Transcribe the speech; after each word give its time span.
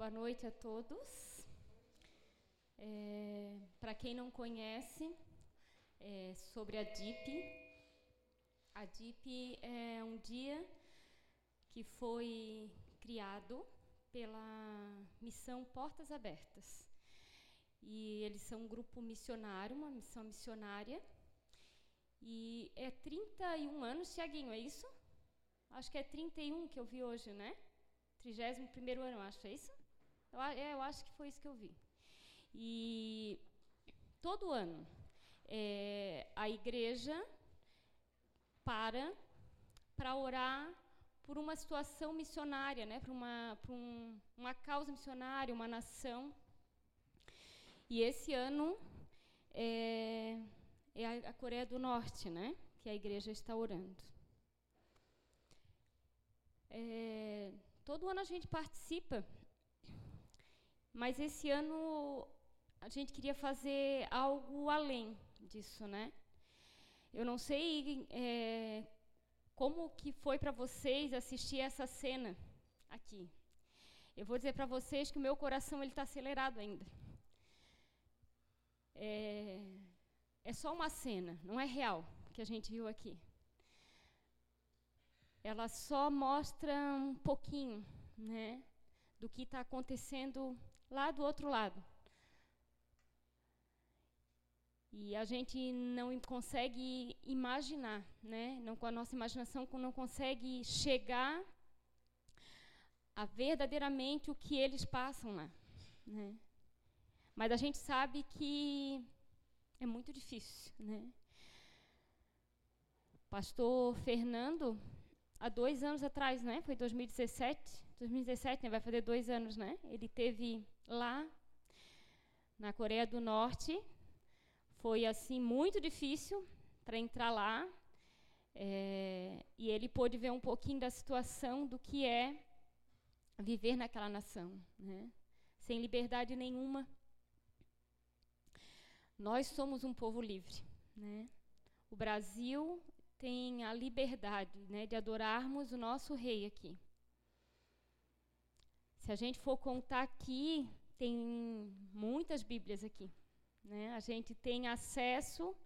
Boa 0.00 0.10
noite 0.10 0.46
a 0.46 0.50
todos. 0.50 1.46
É, 2.78 3.54
Para 3.78 3.94
quem 3.94 4.14
não 4.14 4.30
conhece, 4.30 5.14
é, 6.00 6.32
sobre 6.34 6.78
a 6.78 6.84
DIP, 6.84 7.26
a 8.74 8.86
DIP 8.86 9.58
é 9.60 10.02
um 10.02 10.16
dia 10.16 10.56
que 11.68 11.84
foi 11.84 12.72
criado 12.98 13.62
pela 14.10 15.06
missão 15.20 15.66
Portas 15.66 16.10
Abertas. 16.10 16.88
E 17.82 18.22
eles 18.22 18.40
são 18.40 18.62
um 18.62 18.68
grupo 18.68 19.02
missionário, 19.02 19.76
uma 19.76 19.90
missão 19.90 20.24
missionária. 20.24 20.98
E 22.22 22.72
é 22.74 22.90
31 22.90 23.84
anos, 23.84 24.14
Tiaguinho, 24.14 24.50
é 24.50 24.58
isso? 24.58 24.86
Acho 25.72 25.90
que 25.90 25.98
é 25.98 26.02
31 26.02 26.68
que 26.68 26.80
eu 26.80 26.86
vi 26.86 27.04
hoje, 27.04 27.34
né? 27.34 27.54
31 28.22 29.02
ano, 29.02 29.20
acho, 29.20 29.46
é 29.46 29.52
isso? 29.52 29.79
Eu, 30.32 30.40
é, 30.42 30.74
eu 30.74 30.82
acho 30.82 31.04
que 31.04 31.12
foi 31.12 31.28
isso 31.28 31.40
que 31.40 31.48
eu 31.48 31.54
vi. 31.54 31.74
E 32.54 33.38
todo 34.20 34.50
ano 34.50 34.86
é, 35.46 36.26
a 36.34 36.48
igreja 36.48 37.16
para 38.64 39.12
para 39.96 40.16
orar 40.16 40.72
por 41.24 41.36
uma 41.38 41.54
situação 41.54 42.12
missionária, 42.12 42.86
né? 42.86 43.00
Para 43.00 43.12
uma 43.12 43.58
para 43.62 43.72
um, 43.72 44.20
uma 44.36 44.54
causa 44.54 44.90
missionária, 44.92 45.54
uma 45.54 45.68
nação. 45.68 46.34
E 47.88 48.02
esse 48.02 48.32
ano 48.32 48.78
é, 49.52 50.38
é 50.94 51.06
a, 51.06 51.30
a 51.30 51.32
Coreia 51.34 51.66
do 51.66 51.78
Norte, 51.78 52.30
né? 52.30 52.56
Que 52.80 52.88
a 52.88 52.94
igreja 52.94 53.30
está 53.30 53.54
orando. 53.54 54.02
É, 56.70 57.52
todo 57.84 58.08
ano 58.08 58.20
a 58.20 58.24
gente 58.24 58.46
participa, 58.46 59.26
mas 60.92 61.18
esse 61.18 61.50
ano 61.50 62.26
a 62.80 62.88
gente 62.88 63.12
queria 63.12 63.34
fazer 63.34 64.06
algo 64.10 64.68
além 64.68 65.16
disso, 65.40 65.86
né? 65.86 66.12
Eu 67.12 67.24
não 67.24 67.38
sei 67.38 68.06
é, 68.10 68.86
como 69.54 69.90
que 69.90 70.12
foi 70.12 70.38
para 70.38 70.52
vocês 70.52 71.12
assistir 71.12 71.60
essa 71.60 71.86
cena 71.86 72.36
aqui. 72.88 73.30
Eu 74.16 74.24
vou 74.26 74.38
dizer 74.38 74.52
para 74.52 74.66
vocês 74.66 75.10
que 75.10 75.18
o 75.18 75.26
meu 75.26 75.36
coração 75.36 75.82
ele 75.82 75.92
está 75.92 76.02
acelerado 76.02 76.58
ainda. 76.58 76.86
É, 78.94 79.60
é 80.44 80.52
só 80.52 80.72
uma 80.72 80.90
cena, 80.90 81.38
não 81.42 81.58
é 81.58 81.64
real 81.64 82.04
que 82.32 82.42
a 82.42 82.44
gente 82.44 82.70
viu 82.70 82.86
aqui 82.86 83.18
ela 85.42 85.68
só 85.68 86.10
mostra 86.10 86.74
um 86.94 87.14
pouquinho, 87.14 87.84
né, 88.16 88.62
do 89.18 89.28
que 89.28 89.42
está 89.42 89.60
acontecendo 89.60 90.58
lá 90.90 91.10
do 91.10 91.22
outro 91.22 91.48
lado. 91.48 91.82
E 94.92 95.14
a 95.14 95.24
gente 95.24 95.72
não 95.72 96.18
consegue 96.20 97.16
imaginar, 97.24 98.04
né? 98.22 98.58
Não 98.62 98.74
com 98.76 98.86
a 98.86 98.90
nossa 98.90 99.14
imaginação 99.14 99.66
não 99.72 99.92
consegue 99.92 100.64
chegar 100.64 101.42
a 103.14 103.24
verdadeiramente 103.24 104.30
o 104.30 104.34
que 104.34 104.58
eles 104.58 104.84
passam 104.84 105.34
lá, 105.36 105.48
né? 106.06 106.34
Mas 107.36 107.52
a 107.52 107.56
gente 107.56 107.78
sabe 107.78 108.24
que 108.24 109.00
é 109.78 109.86
muito 109.86 110.12
difícil, 110.12 110.72
né? 110.78 111.08
Pastor 113.30 113.94
Fernando, 113.98 114.76
há 115.38 115.48
dois 115.48 115.84
anos 115.84 116.02
atrás, 116.02 116.42
né? 116.42 116.60
Foi 116.62 116.74
2017, 116.74 117.60
2017, 117.98 118.64
né? 118.64 118.70
vai 118.70 118.80
fazer 118.80 119.02
dois 119.02 119.30
anos, 119.30 119.56
né? 119.56 119.78
Ele 119.84 120.08
teve 120.08 120.66
lá 120.90 121.26
na 122.58 122.72
Coreia 122.72 123.06
do 123.06 123.20
Norte. 123.20 123.80
Foi 124.82 125.06
assim 125.06 125.40
muito 125.40 125.80
difícil 125.80 126.46
para 126.84 126.98
entrar 126.98 127.30
lá. 127.30 127.66
É, 128.54 129.44
e 129.56 129.70
ele 129.70 129.88
pôde 129.88 130.18
ver 130.18 130.32
um 130.32 130.40
pouquinho 130.40 130.80
da 130.80 130.90
situação 130.90 131.66
do 131.66 131.78
que 131.78 132.04
é 132.04 132.44
viver 133.38 133.76
naquela 133.76 134.08
nação, 134.08 134.60
né? 134.78 135.10
Sem 135.60 135.80
liberdade 135.80 136.34
nenhuma. 136.34 136.86
Nós 139.16 139.46
somos 139.46 139.84
um 139.84 139.94
povo 139.94 140.20
livre, 140.20 140.62
né? 140.96 141.28
O 141.90 141.96
Brasil 141.96 142.82
tem 143.18 143.64
a 143.64 143.72
liberdade 143.72 144.58
né, 144.68 144.86
de 144.86 144.96
adorarmos 144.96 145.72
o 145.72 145.76
nosso 145.76 146.14
rei 146.14 146.46
aqui. 146.46 146.78
Se 148.98 149.12
a 149.12 149.16
gente 149.16 149.38
for 149.38 149.58
contar 149.58 150.02
aqui, 150.02 150.68
tem 151.00 151.16
muitas 151.94 152.42
Bíblias 152.42 152.84
aqui. 152.84 153.10
Né? 153.64 153.94
A 153.94 154.00
gente 154.00 154.34
tem 154.34 154.68
acesso 154.68 155.56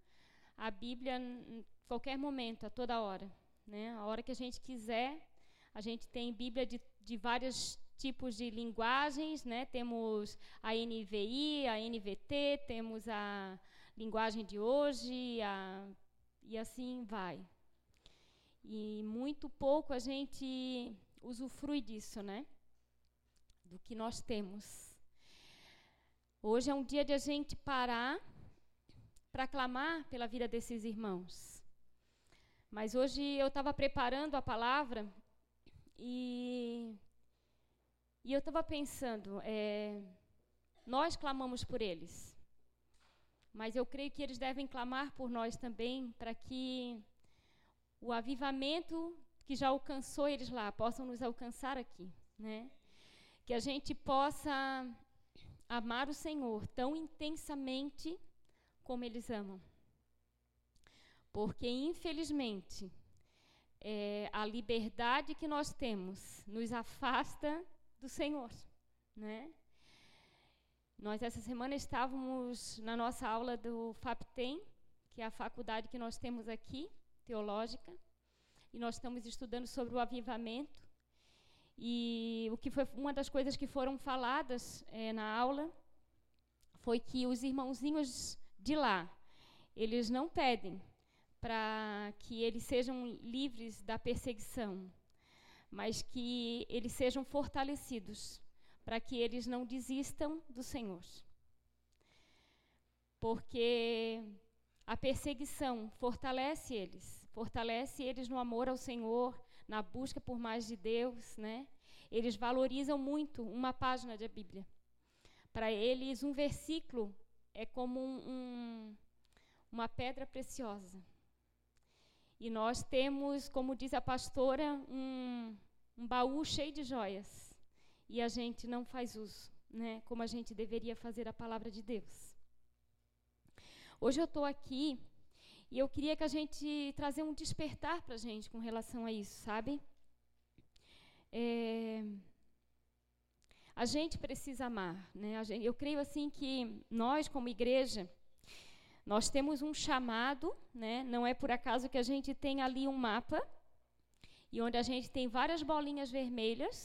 à 0.55 0.71
Bíblia 0.71 1.17
em 1.17 1.65
qualquer 1.85 2.17
momento, 2.17 2.65
a 2.65 2.69
toda 2.69 3.01
hora. 3.01 3.29
Né? 3.67 3.91
A 3.95 4.05
hora 4.05 4.23
que 4.23 4.31
a 4.31 4.39
gente 4.43 4.61
quiser, 4.61 5.11
a 5.73 5.81
gente 5.81 6.07
tem 6.07 6.31
Bíblia 6.31 6.65
de, 6.65 6.79
de 7.01 7.17
vários 7.17 7.77
tipos 7.97 8.37
de 8.37 8.49
linguagens, 8.49 9.43
né? 9.43 9.65
Temos 9.65 10.37
a 10.61 10.73
NVI, 10.73 11.67
a 11.67 11.75
NVT, 11.79 12.63
temos 12.65 13.07
a 13.09 13.59
linguagem 13.97 14.43
de 14.45 14.57
hoje, 14.59 15.41
a 15.41 15.87
e 16.43 16.57
assim 16.57 17.03
vai. 17.03 17.45
E 18.63 19.03
muito 19.03 19.49
pouco 19.49 19.91
a 19.91 19.99
gente 19.99 20.95
usufrui 21.21 21.81
disso, 21.81 22.21
né? 22.21 22.45
Do 23.65 23.79
que 23.79 23.95
nós 23.95 24.21
temos. 24.21 24.94
Hoje 26.47 26.69
é 26.69 26.75
um 26.75 26.83
dia 26.83 27.03
de 27.03 27.11
a 27.11 27.17
gente 27.17 27.55
parar 27.55 28.19
para 29.31 29.47
clamar 29.47 30.07
pela 30.11 30.27
vida 30.27 30.47
desses 30.47 30.83
irmãos. 30.83 31.63
Mas 32.69 32.93
hoje 32.93 33.23
eu 33.23 33.47
estava 33.47 33.73
preparando 33.73 34.35
a 34.35 34.43
palavra 34.43 35.11
e, 35.97 36.95
e 38.23 38.31
eu 38.31 38.37
estava 38.37 38.61
pensando, 38.61 39.41
é, 39.43 40.03
nós 40.85 41.15
clamamos 41.15 41.63
por 41.63 41.81
eles. 41.81 42.37
Mas 43.51 43.75
eu 43.75 43.83
creio 43.83 44.11
que 44.11 44.21
eles 44.21 44.37
devem 44.37 44.67
clamar 44.67 45.13
por 45.13 45.27
nós 45.27 45.57
também, 45.57 46.11
para 46.11 46.35
que 46.35 47.03
o 47.99 48.13
avivamento 48.13 49.17
que 49.45 49.55
já 49.55 49.69
alcançou 49.69 50.27
eles 50.27 50.51
lá 50.51 50.71
possam 50.71 51.07
nos 51.07 51.23
alcançar 51.23 51.75
aqui, 51.75 52.13
né? 52.37 52.69
Que 53.47 53.53
a 53.55 53.59
gente 53.59 53.95
possa 53.95 54.87
amar 55.67 56.09
o 56.09 56.13
Senhor 56.13 56.67
tão 56.67 56.95
intensamente 56.95 58.19
como 58.83 59.03
eles 59.03 59.29
amam. 59.29 59.61
Porque, 61.31 61.67
infelizmente, 61.67 62.91
é, 63.81 64.29
a 64.31 64.45
liberdade 64.45 65.35
que 65.35 65.47
nós 65.47 65.73
temos 65.73 66.45
nos 66.47 66.71
afasta 66.71 67.65
do 67.99 68.07
Senhor, 68.07 68.51
né? 69.15 69.53
Nós, 70.97 71.21
essa 71.21 71.41
semana, 71.41 71.75
estávamos 71.75 72.77
na 72.79 72.95
nossa 72.95 73.27
aula 73.27 73.57
do 73.57 73.93
FAPTEM, 73.95 74.61
que 75.13 75.21
é 75.21 75.25
a 75.25 75.31
faculdade 75.31 75.89
que 75.89 75.99
nós 75.99 76.17
temos 76.17 76.47
aqui, 76.47 76.89
teológica, 77.25 77.93
e 78.73 78.79
nós 78.79 78.95
estamos 78.95 79.25
estudando 79.25 79.67
sobre 79.67 79.95
o 79.95 79.99
avivamento. 79.99 80.84
E 81.77 82.49
o 82.51 82.57
que 82.57 82.71
foi 82.71 82.87
uma 82.93 83.13
das 83.13 83.29
coisas 83.29 83.57
que 83.57 83.67
foram 83.67 83.97
faladas 83.97 84.83
é, 84.87 85.11
na 85.11 85.37
aula 85.37 85.69
foi 86.79 86.99
que 86.99 87.27
os 87.27 87.43
irmãozinhos 87.43 88.37
de 88.59 88.75
lá, 88.75 89.11
eles 89.75 90.09
não 90.09 90.29
pedem 90.29 90.81
para 91.41 92.13
que 92.19 92.41
eles 92.41 92.63
sejam 92.63 93.05
livres 93.21 93.83
da 93.83 93.99
perseguição, 93.99 94.91
mas 95.69 96.01
que 96.01 96.65
eles 96.69 96.93
sejam 96.93 97.23
fortalecidos 97.23 98.41
para 98.83 98.99
que 98.99 99.17
eles 99.17 99.45
não 99.45 99.65
desistam 99.65 100.41
do 100.49 100.63
Senhor. 100.63 101.03
Porque 103.19 104.23
a 104.87 104.95
perseguição 104.95 105.89
fortalece 105.97 106.73
eles, 106.73 107.27
fortalece 107.33 108.03
eles 108.03 108.27
no 108.27 108.37
amor 108.37 108.69
ao 108.69 108.77
Senhor, 108.77 109.44
na 109.67 109.81
busca 109.81 110.19
por 110.19 110.37
mais 110.37 110.67
de 110.67 110.75
Deus, 110.75 111.37
né? 111.37 111.67
Eles 112.11 112.35
valorizam 112.35 112.97
muito 112.97 113.43
uma 113.43 113.73
página 113.73 114.17
da 114.17 114.27
Bíblia. 114.27 114.65
Para 115.51 115.71
eles, 115.71 116.23
um 116.23 116.33
versículo 116.33 117.15
é 117.53 117.65
como 117.65 117.99
um, 117.99 118.29
um, 118.29 118.97
uma 119.71 119.87
pedra 119.87 120.25
preciosa. 120.27 121.01
E 122.39 122.49
nós 122.49 122.83
temos, 122.83 123.47
como 123.49 123.75
diz 123.75 123.93
a 123.93 124.01
pastora, 124.01 124.73
um, 124.89 125.55
um 125.97 126.05
baú 126.05 126.43
cheio 126.43 126.71
de 126.71 126.83
joias 126.83 127.55
e 128.09 128.21
a 128.21 128.27
gente 128.27 128.67
não 128.67 128.83
faz 128.85 129.15
uso, 129.15 129.51
né, 129.69 130.01
como 130.05 130.21
a 130.21 130.27
gente 130.27 130.53
deveria 130.53 130.95
fazer 130.95 131.27
a 131.27 131.33
palavra 131.33 131.71
de 131.71 131.81
Deus. 131.81 132.35
Hoje 133.99 134.19
eu 134.19 134.25
estou 134.25 134.43
aqui 134.43 134.99
e 135.75 135.79
eu 135.79 135.89
queria 135.89 136.15
que 136.15 136.23
a 136.23 136.33
gente 136.35 136.93
trazer 136.95 137.21
um 137.21 137.33
despertar 137.33 138.01
para 138.01 138.15
a 138.15 138.17
gente 138.25 138.49
com 138.49 138.59
relação 138.59 139.01
a 139.05 139.11
isso, 139.11 139.35
sabe? 139.47 139.73
É, 141.29 142.01
a 143.75 143.83
gente 143.83 144.17
precisa 144.17 144.67
amar. 144.67 144.95
Né? 145.13 145.43
Gente, 145.43 145.65
eu 145.65 145.73
creio 145.73 145.99
assim 145.99 146.29
que 146.29 146.49
nós, 146.89 147.27
como 147.27 147.49
igreja, 147.49 148.09
nós 149.05 149.29
temos 149.29 149.61
um 149.61 149.73
chamado, 149.73 150.55
né? 150.73 151.03
não 151.03 151.27
é 151.27 151.33
por 151.33 151.51
acaso 151.51 151.89
que 151.89 151.97
a 151.97 152.07
gente 152.11 152.33
tem 152.33 152.61
ali 152.61 152.87
um 152.87 152.95
mapa, 152.95 153.45
e 154.53 154.61
onde 154.61 154.77
a 154.77 154.81
gente 154.81 155.11
tem 155.11 155.27
várias 155.27 155.61
bolinhas 155.61 156.09
vermelhas, 156.09 156.77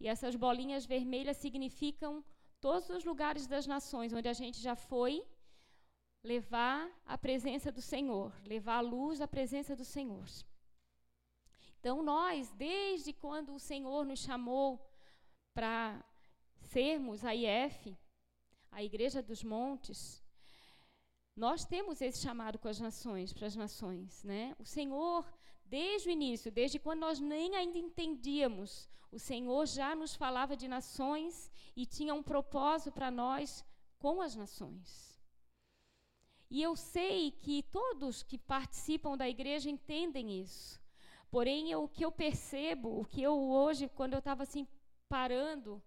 e 0.00 0.08
essas 0.08 0.34
bolinhas 0.34 0.84
vermelhas 0.84 1.36
significam 1.36 2.24
todos 2.60 2.90
os 2.90 3.04
lugares 3.04 3.46
das 3.46 3.68
nações 3.68 4.12
onde 4.12 4.28
a 4.28 4.32
gente 4.32 4.60
já 4.60 4.74
foi 4.74 5.24
levar 6.26 6.90
a 7.06 7.16
presença 7.16 7.70
do 7.70 7.80
Senhor, 7.80 8.32
levar 8.44 8.78
a 8.78 8.88
luz 8.94 9.20
à 9.20 9.28
presença 9.28 9.76
do 9.76 9.84
Senhor. 9.84 10.26
Então, 11.78 12.02
nós, 12.02 12.50
desde 12.52 13.12
quando 13.12 13.54
o 13.54 13.60
Senhor 13.60 14.04
nos 14.04 14.18
chamou 14.18 14.84
para 15.54 16.04
sermos 16.60 17.24
a 17.24 17.32
IF, 17.34 17.96
a 18.72 18.82
Igreja 18.82 19.22
dos 19.22 19.44
Montes, 19.44 20.22
nós 21.36 21.64
temos 21.64 22.00
esse 22.00 22.20
chamado 22.20 22.58
com 22.58 22.66
as 22.66 22.80
nações, 22.80 23.32
para 23.32 23.46
as 23.46 23.54
nações, 23.54 24.24
né? 24.24 24.56
O 24.58 24.64
Senhor, 24.64 25.24
desde 25.64 26.08
o 26.08 26.12
início, 26.12 26.50
desde 26.50 26.78
quando 26.78 27.00
nós 27.00 27.20
nem 27.20 27.54
ainda 27.54 27.78
entendíamos, 27.78 28.88
o 29.12 29.18
Senhor 29.18 29.64
já 29.66 29.94
nos 29.94 30.14
falava 30.14 30.56
de 30.56 30.66
nações 30.66 31.50
e 31.76 31.86
tinha 31.86 32.14
um 32.14 32.22
propósito 32.22 32.90
para 32.90 33.10
nós 33.10 33.64
com 33.98 34.20
as 34.20 34.34
nações. 34.34 35.15
E 36.50 36.62
eu 36.62 36.76
sei 36.76 37.32
que 37.32 37.62
todos 37.64 38.22
que 38.22 38.38
participam 38.38 39.16
da 39.16 39.28
igreja 39.28 39.68
entendem 39.68 40.40
isso. 40.40 40.80
Porém, 41.30 41.70
eu, 41.70 41.84
o 41.84 41.88
que 41.88 42.04
eu 42.04 42.12
percebo, 42.12 43.00
o 43.00 43.04
que 43.04 43.20
eu 43.20 43.36
hoje, 43.36 43.88
quando 43.88 44.12
eu 44.12 44.20
estava 44.20 44.44
assim 44.44 44.66
parando 45.08 45.82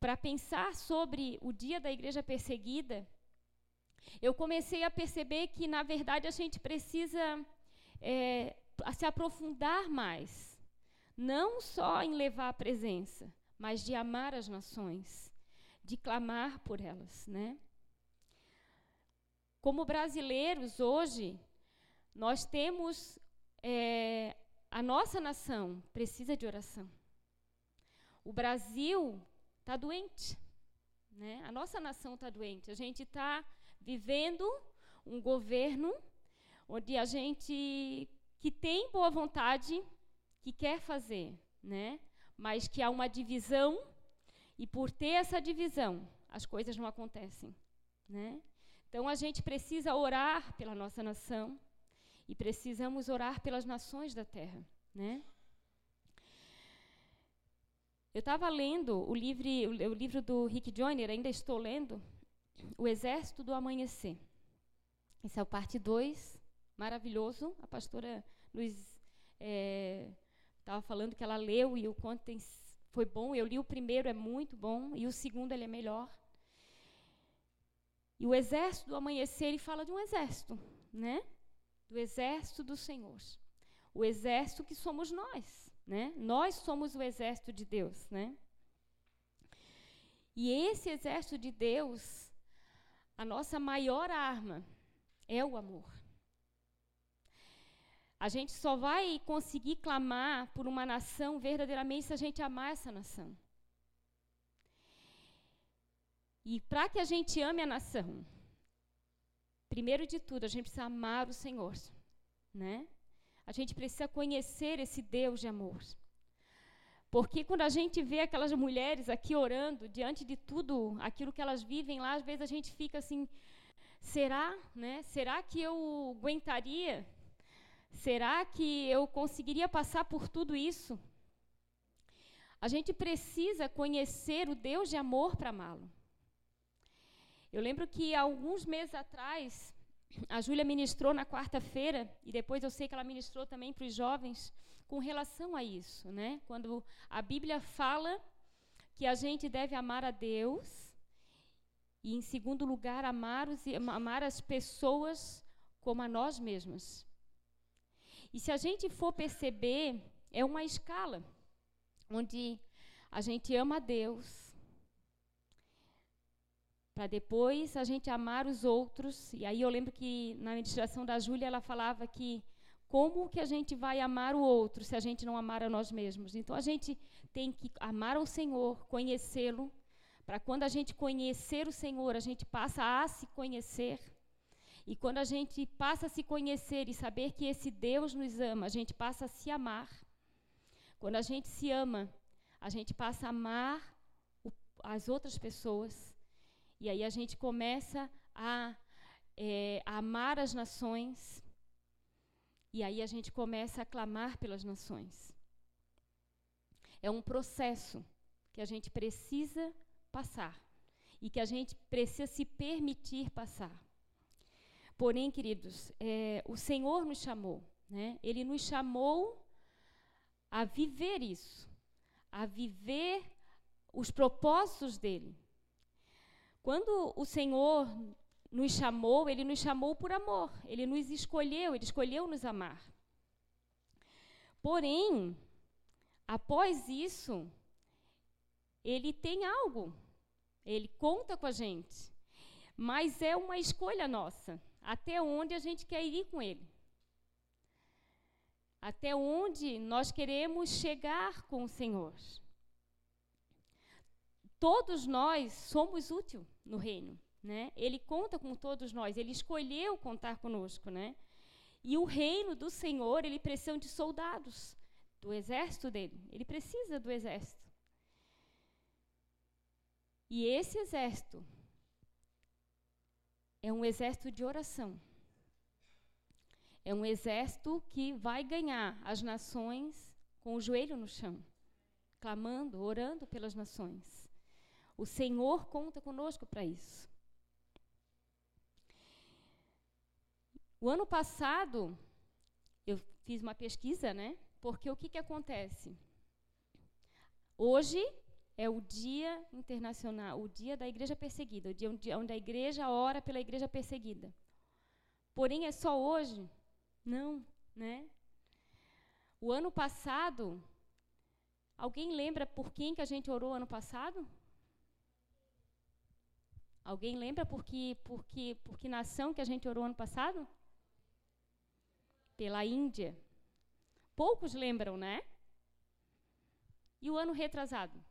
para 0.00 0.16
pensar 0.16 0.74
sobre 0.74 1.38
o 1.40 1.52
dia 1.52 1.78
da 1.78 1.92
igreja 1.92 2.22
perseguida, 2.22 3.06
eu 4.20 4.34
comecei 4.34 4.82
a 4.82 4.90
perceber 4.90 5.48
que, 5.48 5.68
na 5.68 5.82
verdade, 5.82 6.26
a 6.26 6.30
gente 6.30 6.58
precisa 6.58 7.44
é, 8.00 8.56
se 8.92 9.06
aprofundar 9.06 9.88
mais. 9.88 10.58
Não 11.16 11.60
só 11.60 12.02
em 12.02 12.14
levar 12.14 12.48
a 12.48 12.52
presença, 12.52 13.32
mas 13.58 13.84
de 13.84 13.94
amar 13.94 14.34
as 14.34 14.48
nações, 14.48 15.32
de 15.84 15.96
clamar 15.96 16.58
por 16.60 16.80
elas, 16.80 17.26
né? 17.26 17.58
Como 19.60 19.84
brasileiros, 19.84 20.80
hoje, 20.80 21.38
nós 22.14 22.44
temos. 22.44 23.18
É, 23.62 24.36
a 24.70 24.82
nossa 24.82 25.20
nação 25.20 25.82
precisa 25.92 26.36
de 26.36 26.46
oração. 26.46 26.88
O 28.24 28.32
Brasil 28.32 29.20
está 29.58 29.76
doente. 29.76 30.38
Né? 31.10 31.42
A 31.44 31.52
nossa 31.52 31.78
nação 31.78 32.14
está 32.14 32.30
doente. 32.30 32.70
A 32.70 32.74
gente 32.74 33.02
está 33.02 33.44
vivendo 33.80 34.48
um 35.04 35.20
governo 35.20 35.92
onde 36.68 36.96
a 36.96 37.04
gente 37.04 38.08
que 38.40 38.50
tem 38.50 38.90
boa 38.90 39.10
vontade, 39.10 39.82
que 40.40 40.52
quer 40.52 40.80
fazer, 40.80 41.38
né? 41.62 42.00
mas 42.36 42.66
que 42.66 42.80
há 42.80 42.88
uma 42.88 43.08
divisão, 43.08 43.78
e 44.58 44.66
por 44.66 44.90
ter 44.90 45.14
essa 45.22 45.40
divisão, 45.40 46.08
as 46.30 46.46
coisas 46.46 46.76
não 46.76 46.86
acontecem. 46.86 47.54
Né? 48.08 48.40
Então 48.90 49.06
a 49.06 49.14
gente 49.14 49.40
precisa 49.40 49.94
orar 49.94 50.52
pela 50.56 50.74
nossa 50.74 51.00
nação 51.00 51.58
e 52.28 52.34
precisamos 52.34 53.08
orar 53.08 53.40
pelas 53.40 53.64
nações 53.64 54.12
da 54.14 54.24
terra, 54.24 54.66
né? 54.92 55.22
Eu 58.12 58.18
estava 58.18 58.48
lendo 58.48 59.08
o 59.08 59.14
livro, 59.14 59.46
o 59.48 59.94
livro 59.94 60.20
do 60.20 60.44
Rick 60.46 60.76
Joyner, 60.76 61.08
ainda 61.08 61.28
estou 61.28 61.56
lendo, 61.56 62.02
O 62.76 62.88
Exército 62.88 63.44
do 63.44 63.54
Amanhecer. 63.54 64.18
Esse 65.22 65.38
é 65.38 65.42
o 65.42 65.46
parte 65.46 65.78
2, 65.78 66.36
maravilhoso. 66.76 67.54
A 67.62 67.68
pastora 67.68 68.24
Luiz 68.52 68.74
estava 70.60 70.78
é, 70.78 70.82
falando 70.82 71.14
que 71.14 71.22
ela 71.22 71.36
leu 71.36 71.78
e 71.78 71.86
o 71.86 71.94
quanto 71.94 72.32
foi 72.90 73.04
bom. 73.04 73.36
Eu 73.36 73.46
li 73.46 73.56
o 73.56 73.62
primeiro, 73.62 74.08
é 74.08 74.12
muito 74.12 74.56
bom, 74.56 74.96
e 74.96 75.06
o 75.06 75.12
segundo 75.12 75.52
ele 75.52 75.62
é 75.62 75.68
melhor. 75.68 76.10
E 78.20 78.26
o 78.26 78.34
exército 78.34 78.90
do 78.90 78.96
amanhecer, 78.96 79.46
ele 79.46 79.58
fala 79.58 79.82
de 79.82 79.90
um 79.90 79.98
exército, 79.98 80.58
né? 80.92 81.24
Do 81.88 81.98
exército 81.98 82.62
do 82.62 82.76
Senhor. 82.76 83.18
O 83.94 84.04
exército 84.04 84.62
que 84.62 84.74
somos 84.74 85.10
nós, 85.10 85.72
né? 85.86 86.12
Nós 86.16 86.56
somos 86.56 86.94
o 86.94 87.02
exército 87.02 87.50
de 87.50 87.64
Deus, 87.64 88.10
né? 88.10 88.36
E 90.36 90.50
esse 90.68 90.90
exército 90.90 91.38
de 91.38 91.50
Deus, 91.50 92.30
a 93.16 93.24
nossa 93.24 93.58
maior 93.58 94.10
arma 94.10 94.64
é 95.26 95.42
o 95.42 95.56
amor. 95.56 95.90
A 98.18 98.28
gente 98.28 98.52
só 98.52 98.76
vai 98.76 99.18
conseguir 99.20 99.76
clamar 99.76 100.46
por 100.52 100.68
uma 100.68 100.84
nação 100.84 101.38
verdadeiramente 101.38 102.04
se 102.04 102.12
a 102.12 102.16
gente 102.16 102.42
amar 102.42 102.72
essa 102.72 102.92
nação. 102.92 103.34
E 106.44 106.60
para 106.60 106.88
que 106.88 106.98
a 106.98 107.04
gente 107.04 107.40
ame 107.40 107.62
a 107.62 107.66
nação, 107.66 108.24
primeiro 109.68 110.06
de 110.06 110.18
tudo, 110.18 110.44
a 110.44 110.48
gente 110.48 110.64
precisa 110.64 110.84
amar 110.84 111.28
o 111.28 111.34
Senhor, 111.34 111.74
né? 112.54 112.86
A 113.46 113.52
gente 113.52 113.74
precisa 113.74 114.08
conhecer 114.08 114.78
esse 114.78 115.02
Deus 115.02 115.40
de 115.40 115.48
amor. 115.48 115.82
Porque 117.10 117.42
quando 117.42 117.62
a 117.62 117.68
gente 117.68 118.02
vê 118.02 118.20
aquelas 118.20 118.52
mulheres 118.52 119.08
aqui 119.08 119.34
orando, 119.34 119.88
diante 119.88 120.24
de 120.24 120.36
tudo 120.36 120.96
aquilo 121.00 121.32
que 121.32 121.42
elas 121.42 121.62
vivem 121.62 122.00
lá, 122.00 122.14
às 122.14 122.22
vezes 122.22 122.42
a 122.42 122.46
gente 122.46 122.72
fica 122.72 122.98
assim, 122.98 123.28
será, 124.00 124.56
né? 124.74 125.02
Será 125.02 125.42
que 125.42 125.60
eu 125.60 126.14
aguentaria? 126.16 127.06
Será 127.92 128.44
que 128.44 128.88
eu 128.88 129.06
conseguiria 129.06 129.68
passar 129.68 130.04
por 130.04 130.28
tudo 130.28 130.54
isso? 130.54 130.98
A 132.60 132.68
gente 132.68 132.92
precisa 132.92 133.68
conhecer 133.68 134.48
o 134.48 134.54
Deus 134.54 134.88
de 134.88 134.96
amor 134.96 135.36
para 135.36 135.50
amá-lo. 135.50 135.90
Eu 137.52 137.60
lembro 137.60 137.86
que 137.86 138.14
alguns 138.14 138.64
meses 138.64 138.94
atrás, 138.94 139.74
a 140.28 140.40
Júlia 140.40 140.64
ministrou 140.64 141.12
na 141.12 141.26
quarta-feira, 141.26 142.08
e 142.24 142.30
depois 142.30 142.62
eu 142.62 142.70
sei 142.70 142.86
que 142.86 142.94
ela 142.94 143.02
ministrou 143.02 143.44
também 143.44 143.72
para 143.72 143.86
os 143.86 143.94
jovens, 143.94 144.52
com 144.86 144.98
relação 144.98 145.56
a 145.56 145.62
isso, 145.62 146.12
né? 146.12 146.40
Quando 146.46 146.84
a 147.08 147.20
Bíblia 147.20 147.60
fala 147.60 148.20
que 148.94 149.06
a 149.06 149.14
gente 149.14 149.48
deve 149.48 149.74
amar 149.74 150.04
a 150.04 150.10
Deus, 150.10 150.94
e 152.02 152.14
em 152.14 152.20
segundo 152.20 152.64
lugar, 152.64 153.04
amar, 153.04 153.48
os, 153.48 153.62
amar 153.88 154.22
as 154.22 154.40
pessoas 154.40 155.44
como 155.80 156.02
a 156.02 156.08
nós 156.08 156.38
mesmos. 156.38 157.06
E 158.32 158.38
se 158.38 158.52
a 158.52 158.56
gente 158.56 158.88
for 158.88 159.12
perceber, 159.12 160.00
é 160.30 160.44
uma 160.44 160.62
escala 160.62 161.22
onde 162.08 162.58
a 163.10 163.20
gente 163.20 163.54
ama 163.56 163.76
a 163.76 163.80
Deus, 163.80 164.49
para 166.94 167.06
depois 167.06 167.76
a 167.76 167.84
gente 167.84 168.10
amar 168.10 168.46
os 168.46 168.64
outros. 168.64 169.32
E 169.32 169.44
aí 169.46 169.60
eu 169.60 169.68
lembro 169.68 169.92
que 169.92 170.34
na 170.40 170.54
ministração 170.54 171.04
da 171.04 171.18
Júlia 171.18 171.46
ela 171.46 171.60
falava 171.60 172.06
que 172.06 172.42
como 172.88 173.28
que 173.28 173.40
a 173.40 173.44
gente 173.44 173.74
vai 173.74 174.00
amar 174.00 174.34
o 174.34 174.40
outro 174.40 174.82
se 174.84 174.96
a 174.96 175.00
gente 175.00 175.24
não 175.24 175.36
amar 175.36 175.62
a 175.62 175.70
nós 175.70 175.92
mesmos? 175.92 176.34
Então 176.34 176.56
a 176.56 176.60
gente 176.60 176.98
tem 177.32 177.52
que 177.52 177.70
amar 177.78 178.18
o 178.18 178.26
Senhor, 178.26 178.86
conhecê-lo, 178.86 179.72
para 180.26 180.38
quando 180.38 180.62
a 180.62 180.68
gente 180.68 180.94
conhecer 180.94 181.66
o 181.66 181.72
Senhor, 181.72 182.14
a 182.14 182.20
gente 182.20 182.44
passa 182.46 182.82
a 183.02 183.08
se 183.08 183.26
conhecer. 183.28 183.98
E 184.86 184.94
quando 184.96 185.18
a 185.18 185.24
gente 185.24 185.66
passa 185.66 186.06
a 186.06 186.08
se 186.08 186.22
conhecer 186.22 186.88
e 186.88 186.94
saber 186.94 187.32
que 187.32 187.46
esse 187.46 187.70
Deus 187.70 188.14
nos 188.14 188.38
ama, 188.40 188.66
a 188.66 188.68
gente 188.68 188.94
passa 188.94 189.24
a 189.24 189.28
se 189.28 189.50
amar. 189.50 189.88
Quando 190.98 191.16
a 191.16 191.22
gente 191.22 191.48
se 191.48 191.70
ama, 191.70 192.08
a 192.60 192.68
gente 192.68 192.92
passa 192.94 193.26
a 193.26 193.30
amar 193.30 193.80
o, 194.44 194.52
as 194.82 195.08
outras 195.08 195.36
pessoas. 195.38 196.09
E 196.80 196.88
aí 196.88 197.04
a 197.04 197.10
gente 197.10 197.36
começa 197.36 198.10
a, 198.34 198.74
é, 199.36 199.82
a 199.84 199.98
amar 199.98 200.38
as 200.38 200.54
nações. 200.54 201.44
E 202.72 202.82
aí 202.82 203.02
a 203.02 203.06
gente 203.06 203.30
começa 203.30 203.82
a 203.82 203.86
clamar 203.86 204.38
pelas 204.38 204.64
nações. 204.64 205.36
É 207.02 207.10
um 207.10 207.20
processo 207.20 208.04
que 208.52 208.62
a 208.62 208.64
gente 208.64 208.88
precisa 208.90 209.74
passar 210.10 210.58
e 211.20 211.28
que 211.28 211.40
a 211.40 211.44
gente 211.44 211.74
precisa 211.90 212.26
se 212.26 212.44
permitir 212.44 213.28
passar. 213.30 213.74
Porém, 214.96 215.30
queridos, 215.30 215.92
é, 216.00 216.42
o 216.46 216.56
Senhor 216.56 217.04
nos 217.04 217.20
chamou, 217.22 217.62
né? 217.88 218.18
Ele 218.22 218.42
nos 218.44 218.62
chamou 218.62 219.42
a 220.50 220.64
viver 220.64 221.22
isso, 221.22 221.68
a 222.30 222.44
viver 222.46 223.22
os 223.92 224.10
propósitos 224.10 224.98
dele. 224.98 225.36
Quando 226.62 227.12
o 227.16 227.24
Senhor 227.24 227.88
nos 228.50 228.72
chamou, 228.72 229.28
ele 229.28 229.44
nos 229.44 229.60
chamou 229.60 229.94
por 229.94 230.12
amor, 230.12 230.52
ele 230.66 230.86
nos 230.86 231.10
escolheu, 231.10 231.74
ele 231.74 231.84
escolheu 231.84 232.26
nos 232.26 232.44
amar. 232.44 232.82
Porém, 234.60 235.36
após 236.26 236.88
isso, 236.88 237.50
ele 238.84 239.12
tem 239.12 239.46
algo, 239.46 239.94
ele 240.64 240.88
conta 240.98 241.36
com 241.36 241.46
a 241.46 241.52
gente, 241.52 242.12
mas 242.76 243.22
é 243.22 243.34
uma 243.36 243.58
escolha 243.58 244.06
nossa, 244.06 244.60
até 244.82 245.22
onde 245.22 245.54
a 245.54 245.58
gente 245.58 245.86
quer 245.86 246.04
ir 246.04 246.26
com 246.26 246.42
ele. 246.42 246.68
Até 248.82 249.14
onde 249.14 249.78
nós 249.78 250.10
queremos 250.10 250.70
chegar 250.70 251.42
com 251.42 251.64
o 251.64 251.68
Senhor. 251.68 252.14
Todos 254.60 255.06
nós 255.06 255.54
somos 255.54 256.10
úteis 256.10 256.46
no 256.64 256.76
reino, 256.76 257.18
né? 257.42 257.72
Ele 257.74 257.98
conta 257.98 258.38
com 258.38 258.54
todos 258.54 258.92
nós, 258.92 259.16
ele 259.16 259.32
escolheu 259.32 259.96
contar 259.96 260.36
conosco, 260.36 260.90
né? 260.90 261.16
E 261.82 261.96
o 261.96 262.04
reino 262.04 262.54
do 262.54 262.68
Senhor, 262.68 263.24
ele 263.24 263.38
precisa 263.38 263.78
de 263.78 263.88
soldados, 263.88 264.76
do 265.20 265.32
exército 265.32 265.90
dele. 265.90 266.20
Ele 266.30 266.44
precisa 266.44 267.00
do 267.00 267.10
exército. 267.10 267.70
E 270.28 270.44
esse 270.44 270.78
exército 270.78 271.44
é 273.62 273.72
um 273.72 273.82
exército 273.82 274.30
de 274.30 274.44
oração. 274.44 275.00
É 276.84 276.94
um 276.94 277.04
exército 277.04 277.82
que 277.92 278.12
vai 278.12 278.44
ganhar 278.44 278.98
as 279.02 279.22
nações 279.22 280.12
com 280.42 280.54
o 280.54 280.60
joelho 280.60 280.96
no 280.96 281.08
chão, 281.08 281.42
clamando, 282.20 282.82
orando 282.82 283.26
pelas 283.26 283.54
nações. 283.54 284.19
O 285.02 285.06
Senhor 285.06 285.58
conta 285.74 285.98
conosco 285.98 286.44
para 286.44 286.62
isso. 286.62 287.08
O 290.78 290.90
ano 290.94 291.06
passado, 291.06 291.96
eu 292.86 292.98
fiz 293.24 293.40
uma 293.40 293.54
pesquisa, 293.54 294.12
né? 294.12 294.36
Porque 294.60 294.90
o 294.90 294.96
que, 295.00 295.08
que 295.08 295.16
acontece? 295.16 295.96
Hoje 297.56 298.02
é 298.58 298.68
o 298.68 298.82
Dia 298.82 299.32
Internacional, 299.60 300.38
o 300.38 300.46
Dia 300.46 300.76
da 300.76 300.86
Igreja 300.86 301.16
Perseguida, 301.16 301.70
o 301.70 301.98
dia 302.02 302.18
onde 302.18 302.34
a 302.34 302.36
igreja 302.36 302.90
ora 302.90 303.22
pela 303.22 303.40
igreja 303.40 303.66
perseguida. 303.66 304.34
Porém, 305.34 305.64
é 305.64 305.72
só 305.72 305.98
hoje? 305.98 306.46
Não, 307.02 307.42
né? 307.74 308.06
O 309.40 309.50
ano 309.50 309.70
passado, 309.72 310.62
alguém 311.78 312.12
lembra 312.12 312.44
por 312.44 312.70
quem 312.70 312.94
que 312.94 313.00
a 313.00 313.06
gente 313.06 313.30
orou 313.30 313.54
ano 313.54 313.66
passado? 313.66 314.28
Alguém 316.84 317.16
lembra 317.16 317.44
por 317.46 317.64
que, 317.64 317.94
por 318.04 318.24
que, 318.26 318.54
por 318.56 318.78
que 318.78 318.88
nação 318.88 319.32
que 319.34 319.40
a 319.40 319.44
gente 319.44 319.68
orou 319.68 319.84
ano 319.84 319.94
passado? 319.94 320.46
Pela 322.36 322.64
Índia. 322.64 323.16
Poucos 324.16 324.54
lembram, 324.54 324.96
né? 324.96 325.22
E 327.00 327.10
o 327.10 327.16
ano 327.16 327.32
retrasado? 327.32 328.02